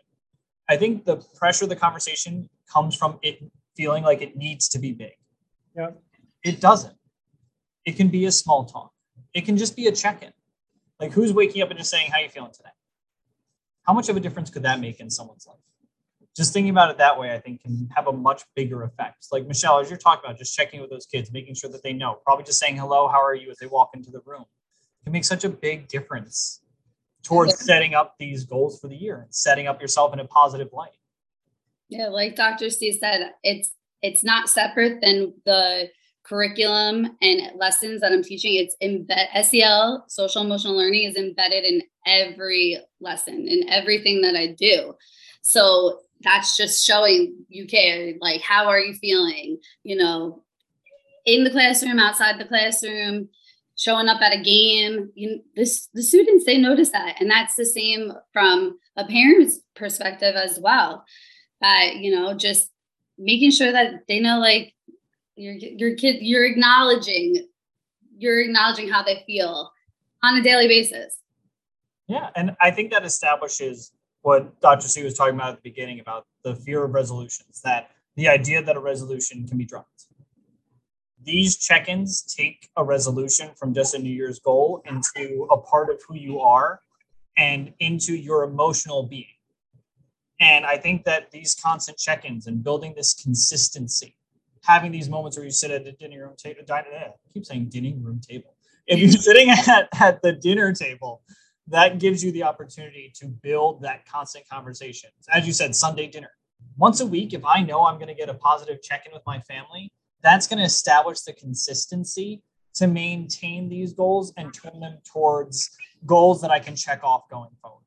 [0.69, 3.39] I think the pressure of the conversation comes from it
[3.75, 5.13] feeling like it needs to be big.
[5.75, 5.91] Yeah.
[6.43, 6.95] It doesn't.
[7.85, 8.91] It can be a small talk.
[9.33, 10.31] It can just be a check-in.
[10.99, 12.69] Like who's waking up and just saying, How you feeling today?
[13.83, 15.57] How much of a difference could that make in someone's life?
[16.35, 19.27] Just thinking about it that way, I think can have a much bigger effect.
[19.31, 21.93] Like Michelle, as you're talking about, just checking with those kids, making sure that they
[21.93, 24.45] know, probably just saying hello, how are you as they walk into the room
[25.05, 26.61] it can make such a big difference
[27.25, 30.69] towards setting up these goals for the year and setting up yourself in a positive
[30.71, 30.91] light.
[31.89, 32.69] Yeah, like Dr.
[32.69, 35.89] C said, it's it's not separate than the
[36.23, 38.55] curriculum and lessons that I'm teaching.
[38.55, 44.47] It's embed SEL, social emotional learning is embedded in every lesson, in everything that I
[44.47, 44.93] do.
[45.41, 48.13] So that's just showing you care.
[48.19, 49.57] Like, how are you feeling?
[49.83, 50.43] You know,
[51.25, 53.29] in the classroom, outside the classroom,
[53.75, 55.11] showing up at a game.
[55.15, 57.17] You, this the students they notice that.
[57.19, 61.05] And that's the same from a parent's perspective as well.
[61.61, 62.69] That you know just
[63.17, 64.73] making sure that they know like
[65.35, 67.47] your your kid you're acknowledging
[68.17, 69.71] you're acknowledging how they feel
[70.23, 71.17] on a daily basis.
[72.07, 75.99] Yeah and i think that establishes what dr c was talking about at the beginning
[75.99, 80.05] about the fear of resolutions that the idea that a resolution can be dropped
[81.25, 86.01] these check-ins take a resolution from just a new year's goal into a part of
[86.07, 86.79] who you are
[87.37, 89.25] and into your emotional being.
[90.39, 94.15] And i think that these constant check-ins and building this consistency
[94.63, 97.69] having these moments where you sit at the dinner room table eh, I keep saying
[97.69, 98.55] dining room table.
[98.87, 101.21] If you're sitting at, at the dinner table
[101.67, 106.31] that gives you the opportunity to build that constant conversation as you said sunday dinner.
[106.77, 109.39] Once a week if i know i'm going to get a positive check-in with my
[109.41, 109.91] family
[110.25, 112.41] that's going to establish the consistency
[112.73, 115.69] to maintain these goals and turn them towards
[116.05, 117.83] goals that I can check off going forward.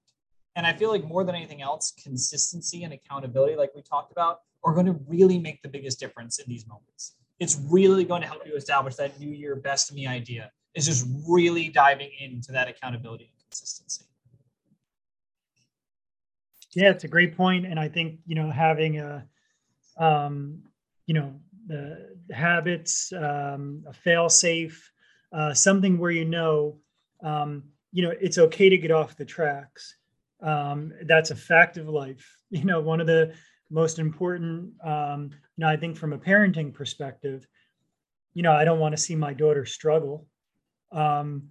[0.55, 4.41] And I feel like more than anything else, consistency and accountability, like we talked about,
[4.63, 7.17] are going to really make the biggest difference in these moments.
[7.41, 11.07] It's really going to help you establish that new year best me idea is just
[11.29, 14.05] really diving into that accountability and consistency.
[16.75, 19.27] Yeah, it's a great point, and I think you know having a,
[19.97, 20.63] um,
[21.07, 21.35] you know,
[21.69, 24.91] the habits, um, a fail safe,
[25.33, 26.79] uh, something where you know,
[27.23, 29.97] um, you know, it's okay to get off the tracks.
[30.43, 32.35] Um, that's a fact of life.
[32.51, 33.35] You know, one of the
[33.69, 37.47] most important, um, you know, I think from a parenting perspective,
[38.33, 40.27] you know, I don't want to see my daughter struggle.
[40.93, 41.51] Um,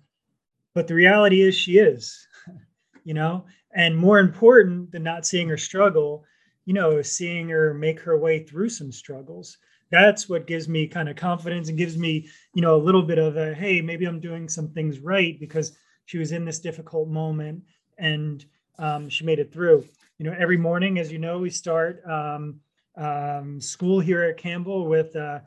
[0.73, 2.27] but the reality is she is,
[3.03, 6.25] you know, and more important than not seeing her struggle,
[6.65, 11.09] you know, seeing her make her way through some struggles that's what gives me kind
[11.09, 14.19] of confidence and gives me you know a little bit of a hey maybe i'm
[14.19, 17.61] doing some things right because she was in this difficult moment
[17.97, 18.45] and
[18.79, 19.85] um, she made it through.
[20.17, 22.59] You know every morning as you know we start um,
[22.95, 25.43] um, school here at campbell with a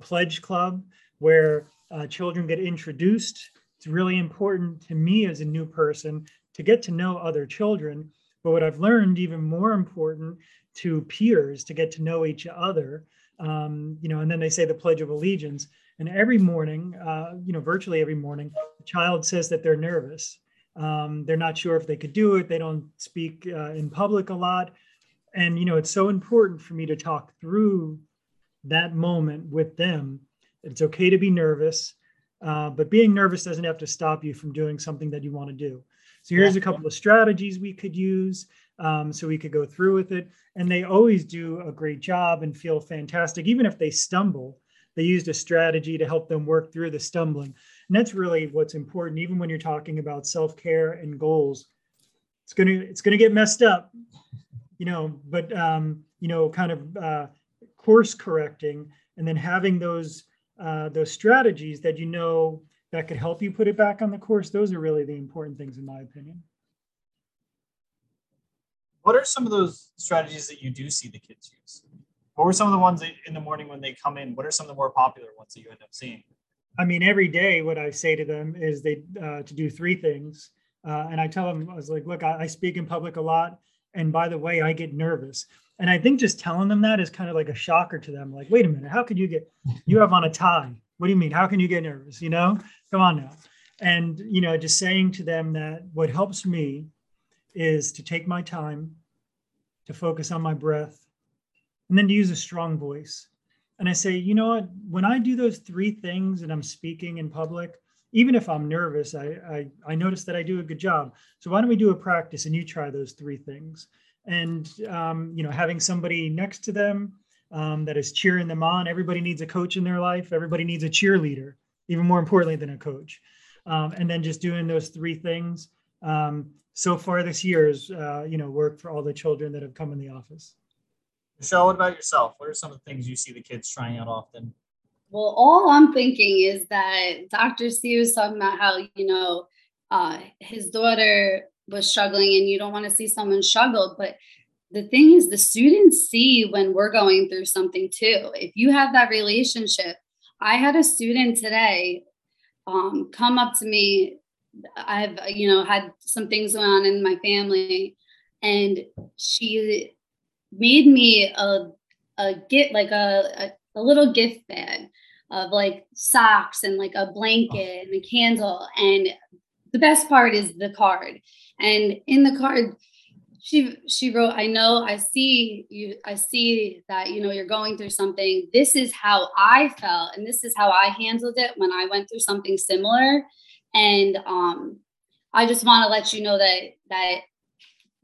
[0.00, 0.82] pledge club
[1.18, 3.50] where uh, children get introduced.
[3.76, 8.10] It's really important to me as a new person to get to know other children.
[8.42, 10.38] But what i've learned even more important
[10.76, 13.04] to peers to get to know each other
[13.40, 15.66] um, you know, and then they say the Pledge of Allegiance.
[15.98, 20.38] And every morning, uh, you know, virtually every morning, the child says that they're nervous.
[20.76, 22.48] Um, they're not sure if they could do it.
[22.48, 24.72] They don't speak uh, in public a lot.
[25.34, 27.98] And, you know, it's so important for me to talk through
[28.64, 30.20] that moment with them.
[30.62, 31.94] It's okay to be nervous,
[32.44, 35.48] uh, but being nervous doesn't have to stop you from doing something that you want
[35.48, 35.82] to do.
[36.22, 38.46] So here's a couple of strategies we could use
[38.80, 40.28] um, so we could go through with it.
[40.56, 43.46] And they always do a great job and feel fantastic.
[43.46, 44.58] Even if they stumble,
[44.96, 47.54] they used a strategy to help them work through the stumbling.
[47.88, 51.66] And that's really what's important, even when you're talking about self-care and goals.
[52.44, 53.92] It's gonna it's gonna get messed up,
[54.78, 57.26] you know, but um, you know, kind of uh,
[57.76, 60.24] course correcting and then having those
[60.58, 64.18] uh, those strategies that you know that could help you put it back on the
[64.18, 64.50] course.
[64.50, 66.42] Those are really the important things in my opinion
[69.02, 71.82] what are some of those strategies that you do see the kids use?
[72.34, 74.34] What were some of the ones in the morning when they come in?
[74.34, 76.22] What are some of the more popular ones that you end up seeing?
[76.78, 79.94] I mean, every day, what I say to them is they uh, to do three
[79.94, 80.50] things,
[80.86, 83.20] uh, and I tell them I was like, look, I, I speak in public a
[83.20, 83.58] lot,
[83.94, 85.46] and by the way, I get nervous.
[85.78, 88.32] And I think just telling them that is kind of like a shocker to them.
[88.32, 89.50] Like, wait a minute, how could you get?
[89.86, 90.72] You have on a tie.
[90.98, 91.30] What do you mean?
[91.30, 92.22] How can you get nervous?
[92.22, 92.58] You know,
[92.90, 93.30] come on now.
[93.80, 96.86] And you know, just saying to them that what helps me
[97.54, 98.94] is to take my time,
[99.86, 101.06] to focus on my breath,
[101.88, 103.28] and then to use a strong voice.
[103.78, 104.68] And I say, you know what?
[104.88, 107.80] When I do those three things and I'm speaking in public,
[108.12, 111.14] even if I'm nervous, I, I, I notice that I do a good job.
[111.38, 113.88] So why don't we do a practice and you try those three things?
[114.26, 117.14] And um, you know, having somebody next to them
[117.52, 118.86] um, that is cheering them on.
[118.86, 120.32] Everybody needs a coach in their life.
[120.32, 121.54] Everybody needs a cheerleader,
[121.88, 123.20] even more importantly than a coach.
[123.66, 125.68] Um, and then just doing those three things.
[126.02, 129.62] Um, so far this year has uh, you know work for all the children that
[129.62, 130.54] have come in the office.
[131.38, 132.34] Michelle, what about yourself?
[132.38, 134.52] What are some of the things you see the kids trying out often?
[135.10, 137.70] Well, all I'm thinking is that Dr.
[137.70, 139.46] C was talking about how you know
[139.90, 144.16] uh, his daughter was struggling, and you don't want to see someone struggle, but
[144.72, 148.92] the thing is the students see when we're going through something too if you have
[148.92, 149.96] that relationship
[150.40, 152.04] i had a student today
[152.66, 154.19] um, come up to me
[154.76, 157.96] I've you know had some things going on in my family,
[158.42, 158.80] and
[159.16, 159.92] she
[160.52, 161.70] made me a
[162.18, 164.88] a get like a, a, a little gift bag
[165.30, 169.08] of like socks and like a blanket and a candle and
[169.72, 171.20] the best part is the card.
[171.60, 172.76] And in the card
[173.42, 177.78] she she wrote i know i see you i see that you know you're going
[177.78, 178.48] through something.
[178.52, 182.08] This is how i felt and this is how i handled it when i went
[182.08, 183.24] through something similar
[183.74, 184.78] and um,
[185.32, 187.20] I just want to let you know that that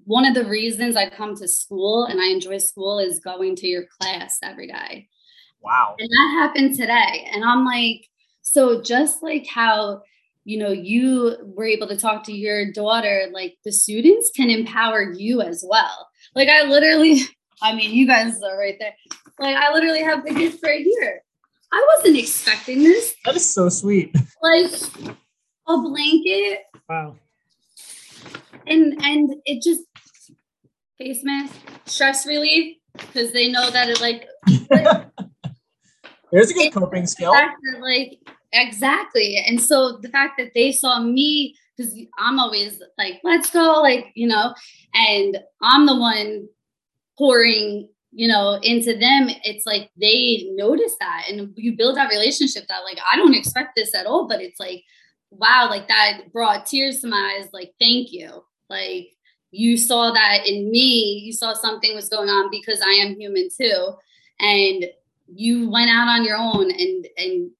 [0.05, 3.67] one of the reasons I come to school and I enjoy school is going to
[3.67, 5.09] your class every day.
[5.61, 5.97] Wow.
[5.99, 7.29] And that happened today.
[7.33, 8.09] And I'm like,
[8.43, 10.03] so just like how
[10.45, 15.13] you know you were able to talk to your daughter, like the students can empower
[15.13, 16.09] you as well.
[16.37, 17.23] Like I literally,
[17.63, 18.95] I mean, you guys are right there.
[19.41, 21.21] Like I literally have the gift right here.
[21.73, 23.17] I wasn't expecting this.
[23.25, 24.15] That is so sweet.
[24.41, 24.71] Like
[25.67, 26.65] a blanket.
[26.89, 27.17] Wow.
[28.67, 29.83] And and it just
[30.99, 34.27] face mask, stress relief, because they know that it like
[36.33, 37.33] there's a good coping skill.
[37.33, 38.19] That, like
[38.53, 39.43] exactly.
[39.47, 44.07] And so the fact that they saw me, because I'm always like, let's go, like,
[44.15, 44.55] you know,
[44.95, 46.49] and I'm the one
[47.19, 52.65] pouring you know into them it's like they notice that and you build that relationship
[52.69, 54.85] that like i don't expect this at all but it's like
[55.39, 57.49] wow, like that brought tears to my eyes.
[57.53, 58.45] Like, thank you.
[58.69, 59.11] Like,
[59.51, 61.23] you saw that in me.
[61.25, 63.95] You saw something was going on because I am human too.
[64.39, 64.87] And
[65.35, 67.51] you went out on your own and, and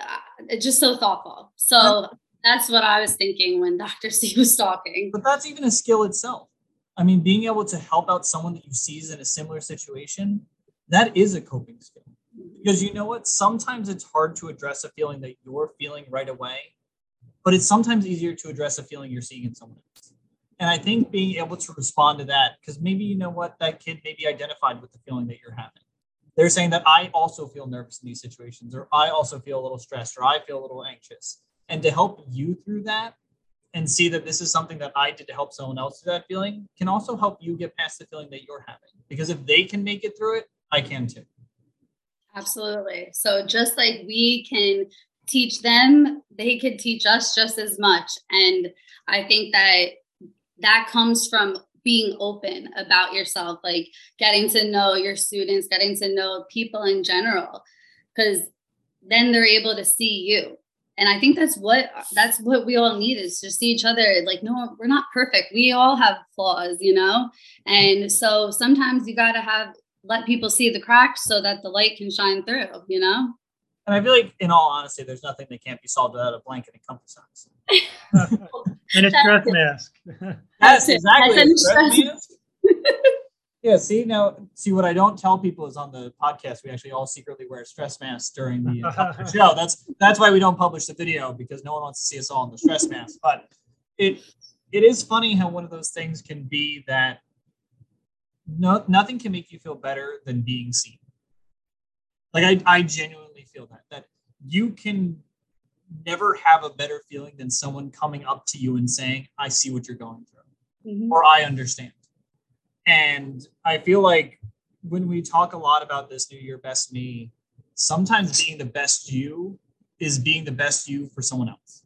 [0.00, 1.52] uh, just so thoughtful.
[1.56, 2.08] So
[2.42, 4.10] that's what I was thinking when Dr.
[4.10, 5.10] C was talking.
[5.12, 6.48] But that's even a skill itself.
[6.96, 9.60] I mean, being able to help out someone that you see is in a similar
[9.60, 10.46] situation,
[10.88, 12.02] that is a coping skill.
[12.62, 13.26] Because you know what?
[13.26, 16.58] Sometimes it's hard to address a feeling that you're feeling right away
[17.44, 20.12] but it's sometimes easier to address a feeling you're seeing in someone else.
[20.58, 23.80] And I think being able to respond to that, because maybe you know what, that
[23.80, 25.82] kid may be identified with the feeling that you're having.
[26.36, 29.62] They're saying that I also feel nervous in these situations, or I also feel a
[29.62, 31.42] little stressed, or I feel a little anxious.
[31.68, 33.14] And to help you through that
[33.74, 36.26] and see that this is something that I did to help someone else through that
[36.26, 38.90] feeling can also help you get past the feeling that you're having.
[39.08, 41.24] Because if they can make it through it, I can too.
[42.34, 43.10] Absolutely.
[43.12, 44.86] So just like we can
[45.30, 48.10] teach them, they could teach us just as much.
[48.30, 48.72] And
[49.08, 49.86] I think that
[50.58, 53.86] that comes from being open about yourself, like
[54.18, 57.62] getting to know your students, getting to know people in general,
[58.14, 58.40] because
[59.02, 60.56] then they're able to see you.
[60.98, 64.20] And i think that's what that's what we all need is to see each other
[64.26, 65.46] like no we're not perfect.
[65.54, 67.30] We all have flaws you know?
[67.64, 69.74] And so sometimes you got to have
[70.04, 73.32] let people see the cracks so that the light can shine through you know
[73.90, 76.40] and i feel like in all honesty there's nothing that can't be solved without a
[76.46, 77.16] blanket and compass
[78.94, 79.94] and a stress mask
[80.60, 82.30] that's exactly a stress mask
[83.62, 86.92] yeah, see now, see what I don't tell people is on the podcast we actually
[86.92, 89.52] all secretly wear stress masks during the show.
[89.54, 92.30] That's that's why we don't publish the video because no one wants to see us
[92.30, 93.18] all in the stress mask.
[93.22, 93.44] But
[93.98, 94.22] it
[94.72, 97.18] it is funny how one of those things can be that
[98.46, 100.98] no nothing can make you feel better than being seen.
[102.32, 104.06] Like I I genuinely feel that that
[104.46, 105.22] you can
[106.06, 109.70] never have a better feeling than someone coming up to you and saying, "I see
[109.70, 111.12] what you're going through," mm-hmm.
[111.12, 111.92] or "I understand."
[112.86, 114.40] And I feel like
[114.82, 117.32] when we talk a lot about this new year best me,
[117.74, 119.58] sometimes being the best you
[119.98, 121.84] is being the best you for someone else.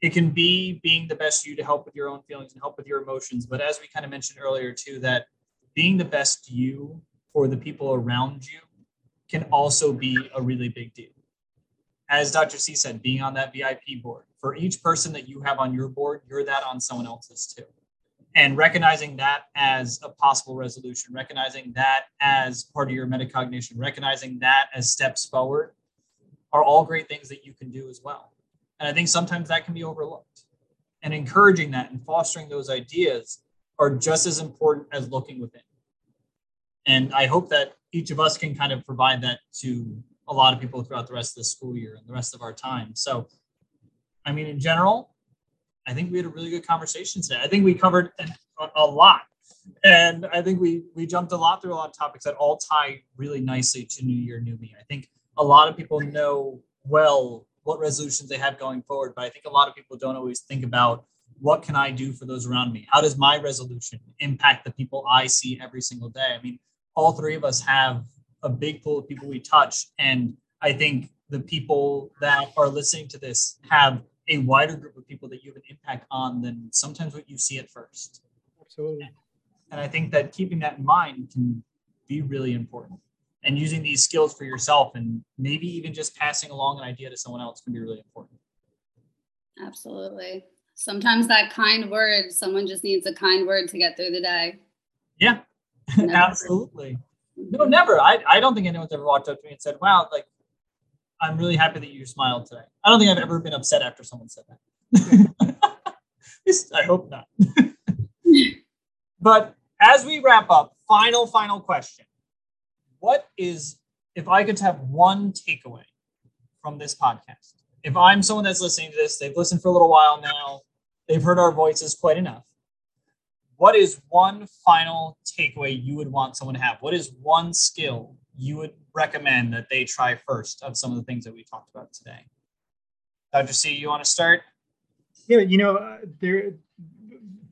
[0.00, 2.76] It can be being the best you to help with your own feelings and help
[2.76, 3.46] with your emotions.
[3.46, 5.26] But as we kind of mentioned earlier, too, that
[5.74, 7.00] being the best you
[7.32, 8.60] for the people around you
[9.32, 11.10] can also be a really big deal.
[12.08, 12.58] As Dr.
[12.58, 15.88] C said, being on that VIP board, for each person that you have on your
[15.88, 17.64] board, you're that on someone else's too
[18.34, 24.38] and recognizing that as a possible resolution, recognizing that as part of your metacognition, recognizing
[24.38, 25.72] that as steps forward
[26.52, 28.32] are all great things that you can do as well.
[28.80, 30.26] And I think sometimes that can be overlooked.
[31.02, 33.42] And encouraging that and fostering those ideas
[33.78, 35.62] are just as important as looking within.
[36.86, 40.54] And I hope that each of us can kind of provide that to a lot
[40.54, 42.94] of people throughout the rest of the school year and the rest of our time.
[42.94, 43.28] So,
[44.24, 45.10] I mean, in general,
[45.86, 47.40] I think we had a really good conversation today.
[47.42, 49.22] I think we covered a, a lot,
[49.84, 52.56] and I think we we jumped a lot through a lot of topics that all
[52.56, 54.74] tie really nicely to New Year, New Me.
[54.78, 59.24] I think a lot of people know well what resolutions they have going forward, but
[59.24, 61.04] I think a lot of people don't always think about
[61.40, 62.86] what can I do for those around me?
[62.90, 66.36] How does my resolution impact the people I see every single day?
[66.38, 66.58] I mean,
[66.94, 68.04] all three of us have
[68.42, 73.08] a big pool of people we touch, and I think the people that are listening
[73.08, 76.68] to this have a wider group of people that you have an impact on than
[76.72, 78.22] sometimes what you see at first.
[78.60, 79.10] Absolutely.
[79.70, 81.62] And I think that keeping that in mind can
[82.06, 83.00] be really important.
[83.44, 87.16] And using these skills for yourself and maybe even just passing along an idea to
[87.16, 88.38] someone else can be really important.
[89.64, 90.44] Absolutely.
[90.74, 94.60] Sometimes that kind word, someone just needs a kind word to get through the day.
[95.18, 95.40] Yeah,
[96.10, 96.98] absolutely.
[97.36, 98.00] No, never.
[98.00, 100.26] I, I don't think anyone's ever walked up to me and said, wow, like
[101.20, 102.62] I'm really happy that you smiled today.
[102.84, 105.58] I don't think I've ever been upset after someone said that.
[106.74, 107.26] I hope not.
[109.20, 112.04] but as we wrap up, final, final question.
[112.98, 113.78] What is,
[114.14, 115.84] if I could have one takeaway
[116.60, 117.54] from this podcast?
[117.82, 120.60] If I'm someone that's listening to this, they've listened for a little while now,
[121.08, 122.44] they've heard our voices quite enough.
[123.62, 126.78] What is one final takeaway you would want someone to have?
[126.80, 131.04] What is one skill you would recommend that they try first of some of the
[131.04, 132.26] things that we talked about today?
[133.32, 133.52] Dr.
[133.52, 134.40] C, you want to start?
[135.28, 136.54] Yeah, you know, uh, there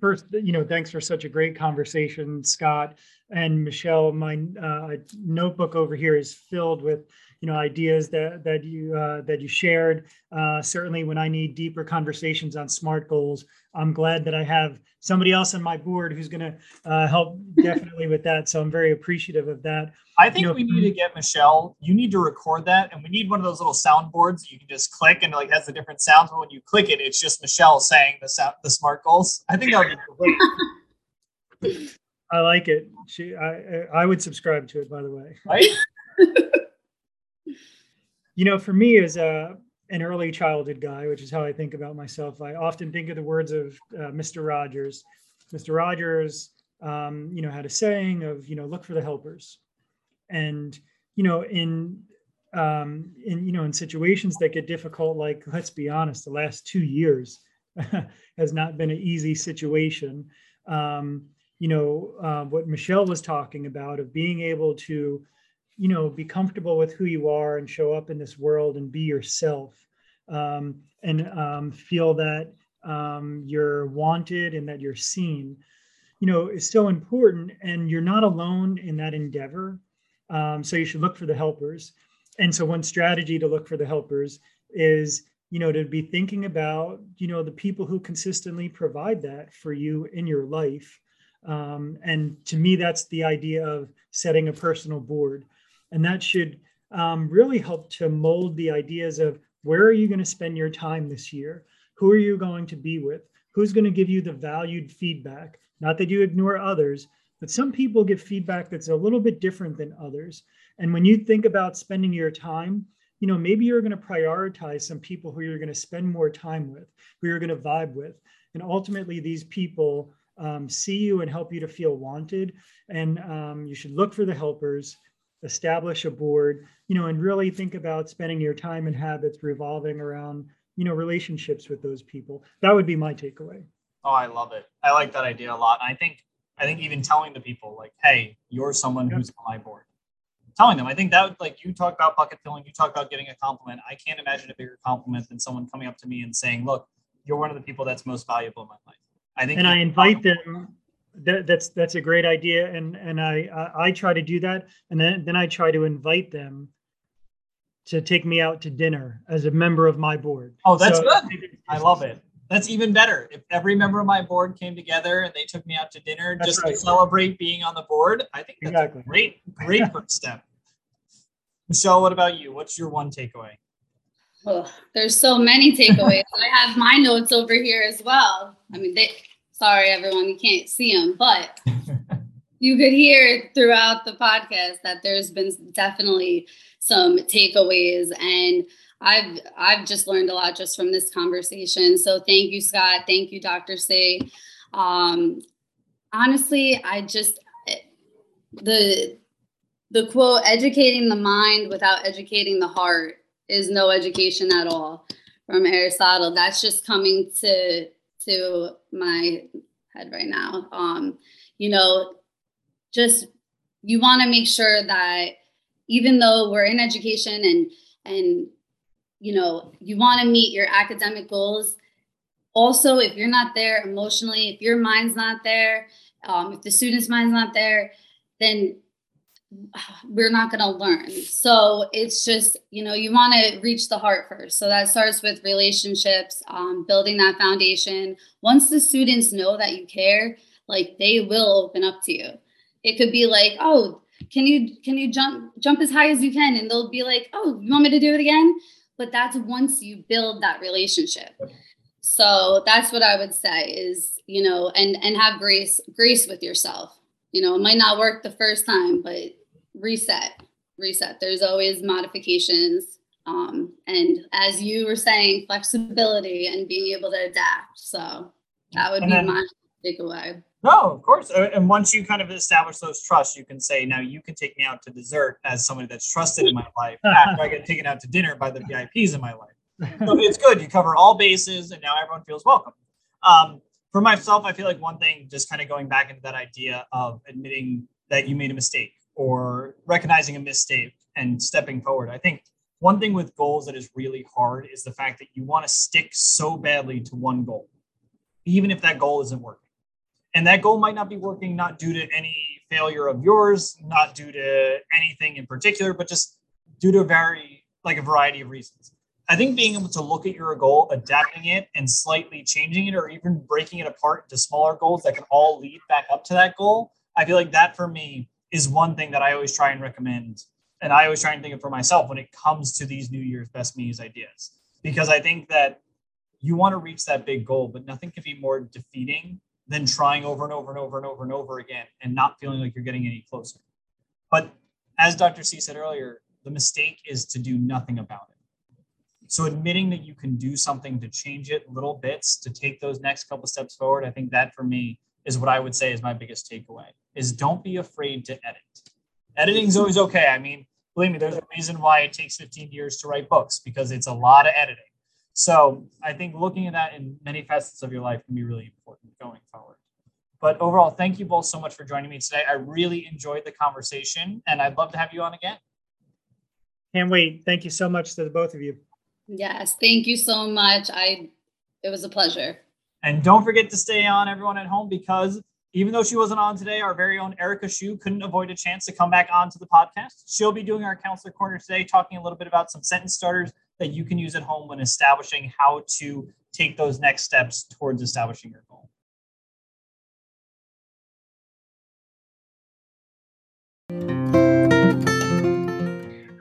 [0.00, 2.98] first, you know, thanks for such a great conversation, Scott
[3.30, 4.10] and Michelle.
[4.10, 7.06] My uh, notebook over here is filled with
[7.40, 10.06] you know ideas that that you uh, that you shared.
[10.30, 14.78] Uh, certainly, when I need deeper conversations on SMART goals, I'm glad that I have
[15.00, 18.48] somebody else on my board who's going to uh, help definitely with that.
[18.48, 19.92] So I'm very appreciative of that.
[20.18, 21.76] I think you know, we need to get Michelle.
[21.80, 24.58] You need to record that, and we need one of those little soundboards that you
[24.58, 26.30] can just click and like has the different sounds.
[26.30, 29.44] But when you click it, it's just Michelle saying the sound, the SMART goals.
[29.48, 30.36] I think that would be
[31.62, 31.96] great.
[32.32, 32.88] I like it.
[33.08, 34.90] She, I, I would subscribe to it.
[34.90, 35.66] By the way, right?
[38.40, 39.54] you know, for me as a
[39.90, 43.16] an early childhood guy, which is how I think about myself, I often think of
[43.16, 44.42] the words of uh, Mr.
[44.46, 45.04] Rogers.
[45.52, 45.74] Mr.
[45.74, 49.58] Rogers, um, you know, had a saying of, you know, look for the helpers,
[50.30, 50.78] and
[51.16, 52.02] you know, in
[52.54, 56.66] um, in you know, in situations that get difficult, like let's be honest, the last
[56.66, 57.40] two years
[58.38, 60.24] has not been an easy situation.
[60.66, 61.26] Um,
[61.58, 65.26] you know, uh, what Michelle was talking about of being able to
[65.78, 68.92] you know be comfortable with who you are and show up in this world and
[68.92, 69.74] be yourself.
[70.28, 72.52] Um, and um, feel that
[72.84, 75.56] um, you're wanted and that you're seen.
[76.20, 79.78] You know is so important and you're not alone in that endeavor.
[80.28, 81.92] Um, so you should look for the helpers.
[82.38, 84.38] And so one strategy to look for the helpers
[84.70, 89.52] is you know to be thinking about you know the people who consistently provide that
[89.52, 91.00] for you in your life.
[91.46, 95.46] Um, and to me that's the idea of setting a personal board
[95.92, 96.60] and that should
[96.92, 100.70] um, really help to mold the ideas of Where are you going to spend your
[100.70, 101.64] time this year?
[101.94, 103.22] Who are you going to be with?
[103.52, 105.58] Who's going to give you the valued feedback?
[105.80, 107.06] Not that you ignore others,
[107.40, 110.42] but some people give feedback that's a little bit different than others.
[110.78, 112.86] And when you think about spending your time,
[113.20, 116.30] you know, maybe you're going to prioritize some people who you're going to spend more
[116.30, 116.88] time with,
[117.20, 118.14] who you're going to vibe with.
[118.54, 122.54] And ultimately, these people um, see you and help you to feel wanted.
[122.88, 124.96] And um, you should look for the helpers,
[125.42, 130.00] establish a board, you know, and really think about spending your time and habits revolving
[130.00, 132.44] around, you know, relationships with those people.
[132.62, 133.62] That would be my takeaway.
[134.04, 134.66] Oh, I love it.
[134.82, 135.78] I like that idea a lot.
[135.82, 136.24] And I think,
[136.58, 139.18] I think even telling the people like, hey, you're someone yep.
[139.18, 139.84] who's on my board.
[140.56, 143.28] Telling them, I think that like you talk about bucket filling, you talk about getting
[143.28, 143.80] a compliment.
[143.88, 146.86] I can't imagine a bigger compliment than someone coming up to me and saying, "Look,
[147.24, 148.96] you're one of the people that's most valuable in my life."
[149.36, 150.76] I think, and I invite them.
[151.14, 154.68] That, that's that's a great idea, and and I, I I try to do that,
[154.90, 156.68] and then then I try to invite them
[157.86, 160.54] to take me out to dinner as a member of my board.
[160.64, 161.58] Oh, that's so, good.
[161.68, 162.22] I love it.
[162.48, 163.28] That's even better.
[163.30, 166.36] If every member of my board came together and they took me out to dinner
[166.36, 166.72] that's just right.
[166.72, 169.02] to celebrate being on the board, I think that's exactly.
[169.06, 170.44] great, great first step.
[171.68, 172.52] Michelle, what about you?
[172.52, 173.52] What's your one takeaway?
[174.46, 176.22] Oh, there's so many takeaways.
[176.36, 178.56] I have my notes over here as well.
[178.74, 179.10] I mean, they,
[179.60, 181.60] sorry, everyone, you can't see them, but
[182.60, 186.48] you could hear throughout the podcast that there's been definitely
[186.78, 188.64] some takeaways and
[189.02, 191.96] I've I've just learned a lot just from this conversation.
[191.98, 193.02] So thank you, Scott.
[193.06, 193.76] Thank you, Dr.
[193.76, 194.32] C.
[194.74, 195.40] Um,
[196.12, 197.38] honestly, I just
[198.52, 199.18] the
[199.90, 203.16] the quote educating the mind without educating the heart
[203.48, 205.06] is no education at all
[205.46, 206.34] from Aristotle.
[206.34, 207.88] That's just coming to
[208.20, 209.44] to my
[209.94, 210.68] head right now.
[210.72, 211.18] Um,
[211.58, 212.14] you know,
[212.92, 213.26] just
[213.82, 215.30] you want to make sure that
[215.88, 217.70] even though we're in education and
[218.04, 218.46] and
[219.18, 221.76] you know you want to meet your academic goals
[222.54, 225.86] also if you're not there emotionally if your mind's not there
[226.24, 227.92] um, if the student's mind's not there
[228.38, 228.79] then
[230.08, 231.10] we're not going to learn.
[231.10, 234.58] So it's just you know you want to reach the heart first.
[234.58, 238.16] So that starts with relationships um, building that foundation.
[238.42, 240.36] Once the students know that you care
[240.68, 242.28] like they will open up to you.
[242.84, 246.32] It could be like oh can you can you jump jump as high as you
[246.32, 246.56] can?
[246.56, 248.54] And they'll be like oh you want me to do it again?
[248.98, 251.30] But that's once you build that relationship.
[252.02, 256.42] So that's what i would say is you know and and have grace grace with
[256.42, 256.96] yourself.
[257.32, 259.34] You know it might not work the first time but
[259.74, 260.42] reset
[260.78, 267.26] reset there's always modifications um, and as you were saying flexibility and being able to
[267.26, 268.32] adapt so
[268.72, 269.46] that would and be then, my
[269.84, 271.30] takeaway no, of course.
[271.30, 274.34] Uh, and once you kind of establish those trusts, you can say, now you can
[274.34, 277.64] take me out to dessert as somebody that's trusted in my life after I get
[277.64, 279.50] taken out to dinner by the VIPs in my life.
[280.04, 280.60] So it's good.
[280.60, 282.74] You cover all bases and now everyone feels welcome.
[283.22, 286.34] Um, for myself, I feel like one thing, just kind of going back into that
[286.34, 292.10] idea of admitting that you made a mistake or recognizing a mistake and stepping forward.
[292.10, 292.42] I think
[292.78, 295.68] one thing with goals that is really hard is the fact that you want to
[295.68, 297.68] stick so badly to one goal,
[298.44, 299.70] even if that goal isn't working
[300.34, 302.36] and that goal might not be working not due to any
[302.70, 306.38] failure of yours not due to anything in particular but just
[306.80, 308.92] due to a very like a variety of reasons
[309.28, 312.94] i think being able to look at your goal adapting it and slightly changing it
[312.94, 316.32] or even breaking it apart into smaller goals that can all lead back up to
[316.32, 319.70] that goal i feel like that for me is one thing that i always try
[319.70, 320.44] and recommend
[320.82, 323.20] and i always try and think of for myself when it comes to these new
[323.20, 325.80] year's best me's ideas because i think that
[326.40, 329.40] you want to reach that big goal but nothing can be more defeating
[329.70, 332.60] than trying over and over and over and over and over again and not feeling
[332.60, 333.60] like you're getting any closer.
[334.30, 334.52] But
[334.98, 335.44] as Dr.
[335.44, 338.36] C said earlier, the mistake is to do nothing about it.
[339.28, 343.00] So admitting that you can do something to change it little bits to take those
[343.00, 346.02] next couple steps forward, I think that for me is what I would say is
[346.02, 348.62] my biggest takeaway is don't be afraid to edit.
[349.36, 350.26] Editing is always okay.
[350.26, 353.60] I mean, believe me, there's a reason why it takes 15 years to write books
[353.64, 354.84] because it's a lot of editing.
[355.32, 358.72] So I think looking at that in many facets of your life can be really
[358.76, 359.76] important going forward.
[360.40, 362.42] But overall, thank you both so much for joining me today.
[362.48, 365.58] I really enjoyed the conversation and I'd love to have you on again.
[366.94, 367.42] Can't wait.
[367.44, 368.76] Thank you so much to the both of you.
[369.28, 370.90] Yes, thank you so much.
[370.92, 371.30] I
[371.82, 372.58] it was a pleasure.
[373.02, 375.40] And don't forget to stay on everyone at home because
[375.72, 378.84] even though she wasn't on today, our very own Erica Shu couldn't avoid a chance
[378.86, 380.24] to come back onto the podcast.
[380.26, 383.52] She'll be doing our counselor corner today, talking a little bit about some sentence starters
[383.78, 388.02] that you can use at home when establishing how to take those next steps towards
[388.02, 388.90] establishing your goal.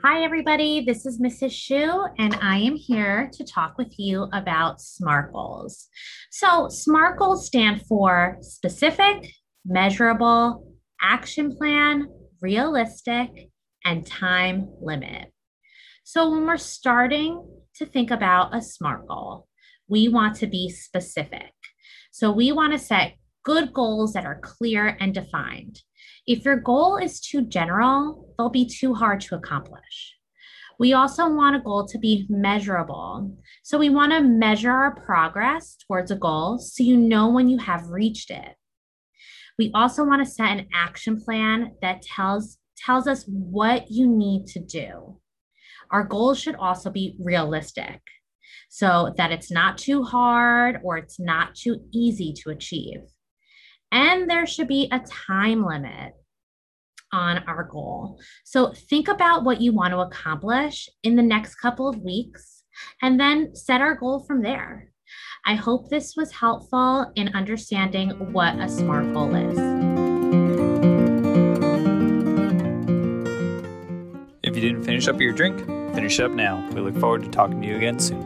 [0.02, 0.82] Hi, everybody.
[0.82, 1.52] This is Mrs.
[1.52, 5.88] Shu, and I am here to talk with you about SMART goals.
[6.30, 9.30] So, SMART goals stand for specific,
[9.66, 10.66] measurable,
[11.02, 12.08] action plan,
[12.40, 13.50] realistic,
[13.84, 15.34] and time limit.
[16.04, 19.48] So, when we're starting to think about a SMART goal,
[19.86, 21.52] we want to be specific.
[22.10, 25.82] So, we want to set good goals that are clear and defined.
[26.26, 30.16] If your goal is too general, they'll be too hard to accomplish.
[30.78, 33.36] We also want a goal to be measurable.
[33.62, 37.58] So we want to measure our progress towards a goal so you know when you
[37.58, 38.54] have reached it.
[39.58, 44.46] We also want to set an action plan that tells tells us what you need
[44.46, 45.20] to do.
[45.90, 48.00] Our goals should also be realistic
[48.70, 53.00] so that it's not too hard or it's not too easy to achieve.
[53.92, 56.14] And there should be a time limit
[57.12, 58.20] on our goal.
[58.44, 62.62] So think about what you want to accomplish in the next couple of weeks
[63.02, 64.92] and then set our goal from there.
[65.44, 69.58] I hope this was helpful in understanding what a SMART goal is.
[74.42, 76.68] If you didn't finish up your drink, finish up now.
[76.72, 78.20] We look forward to talking to you again soon.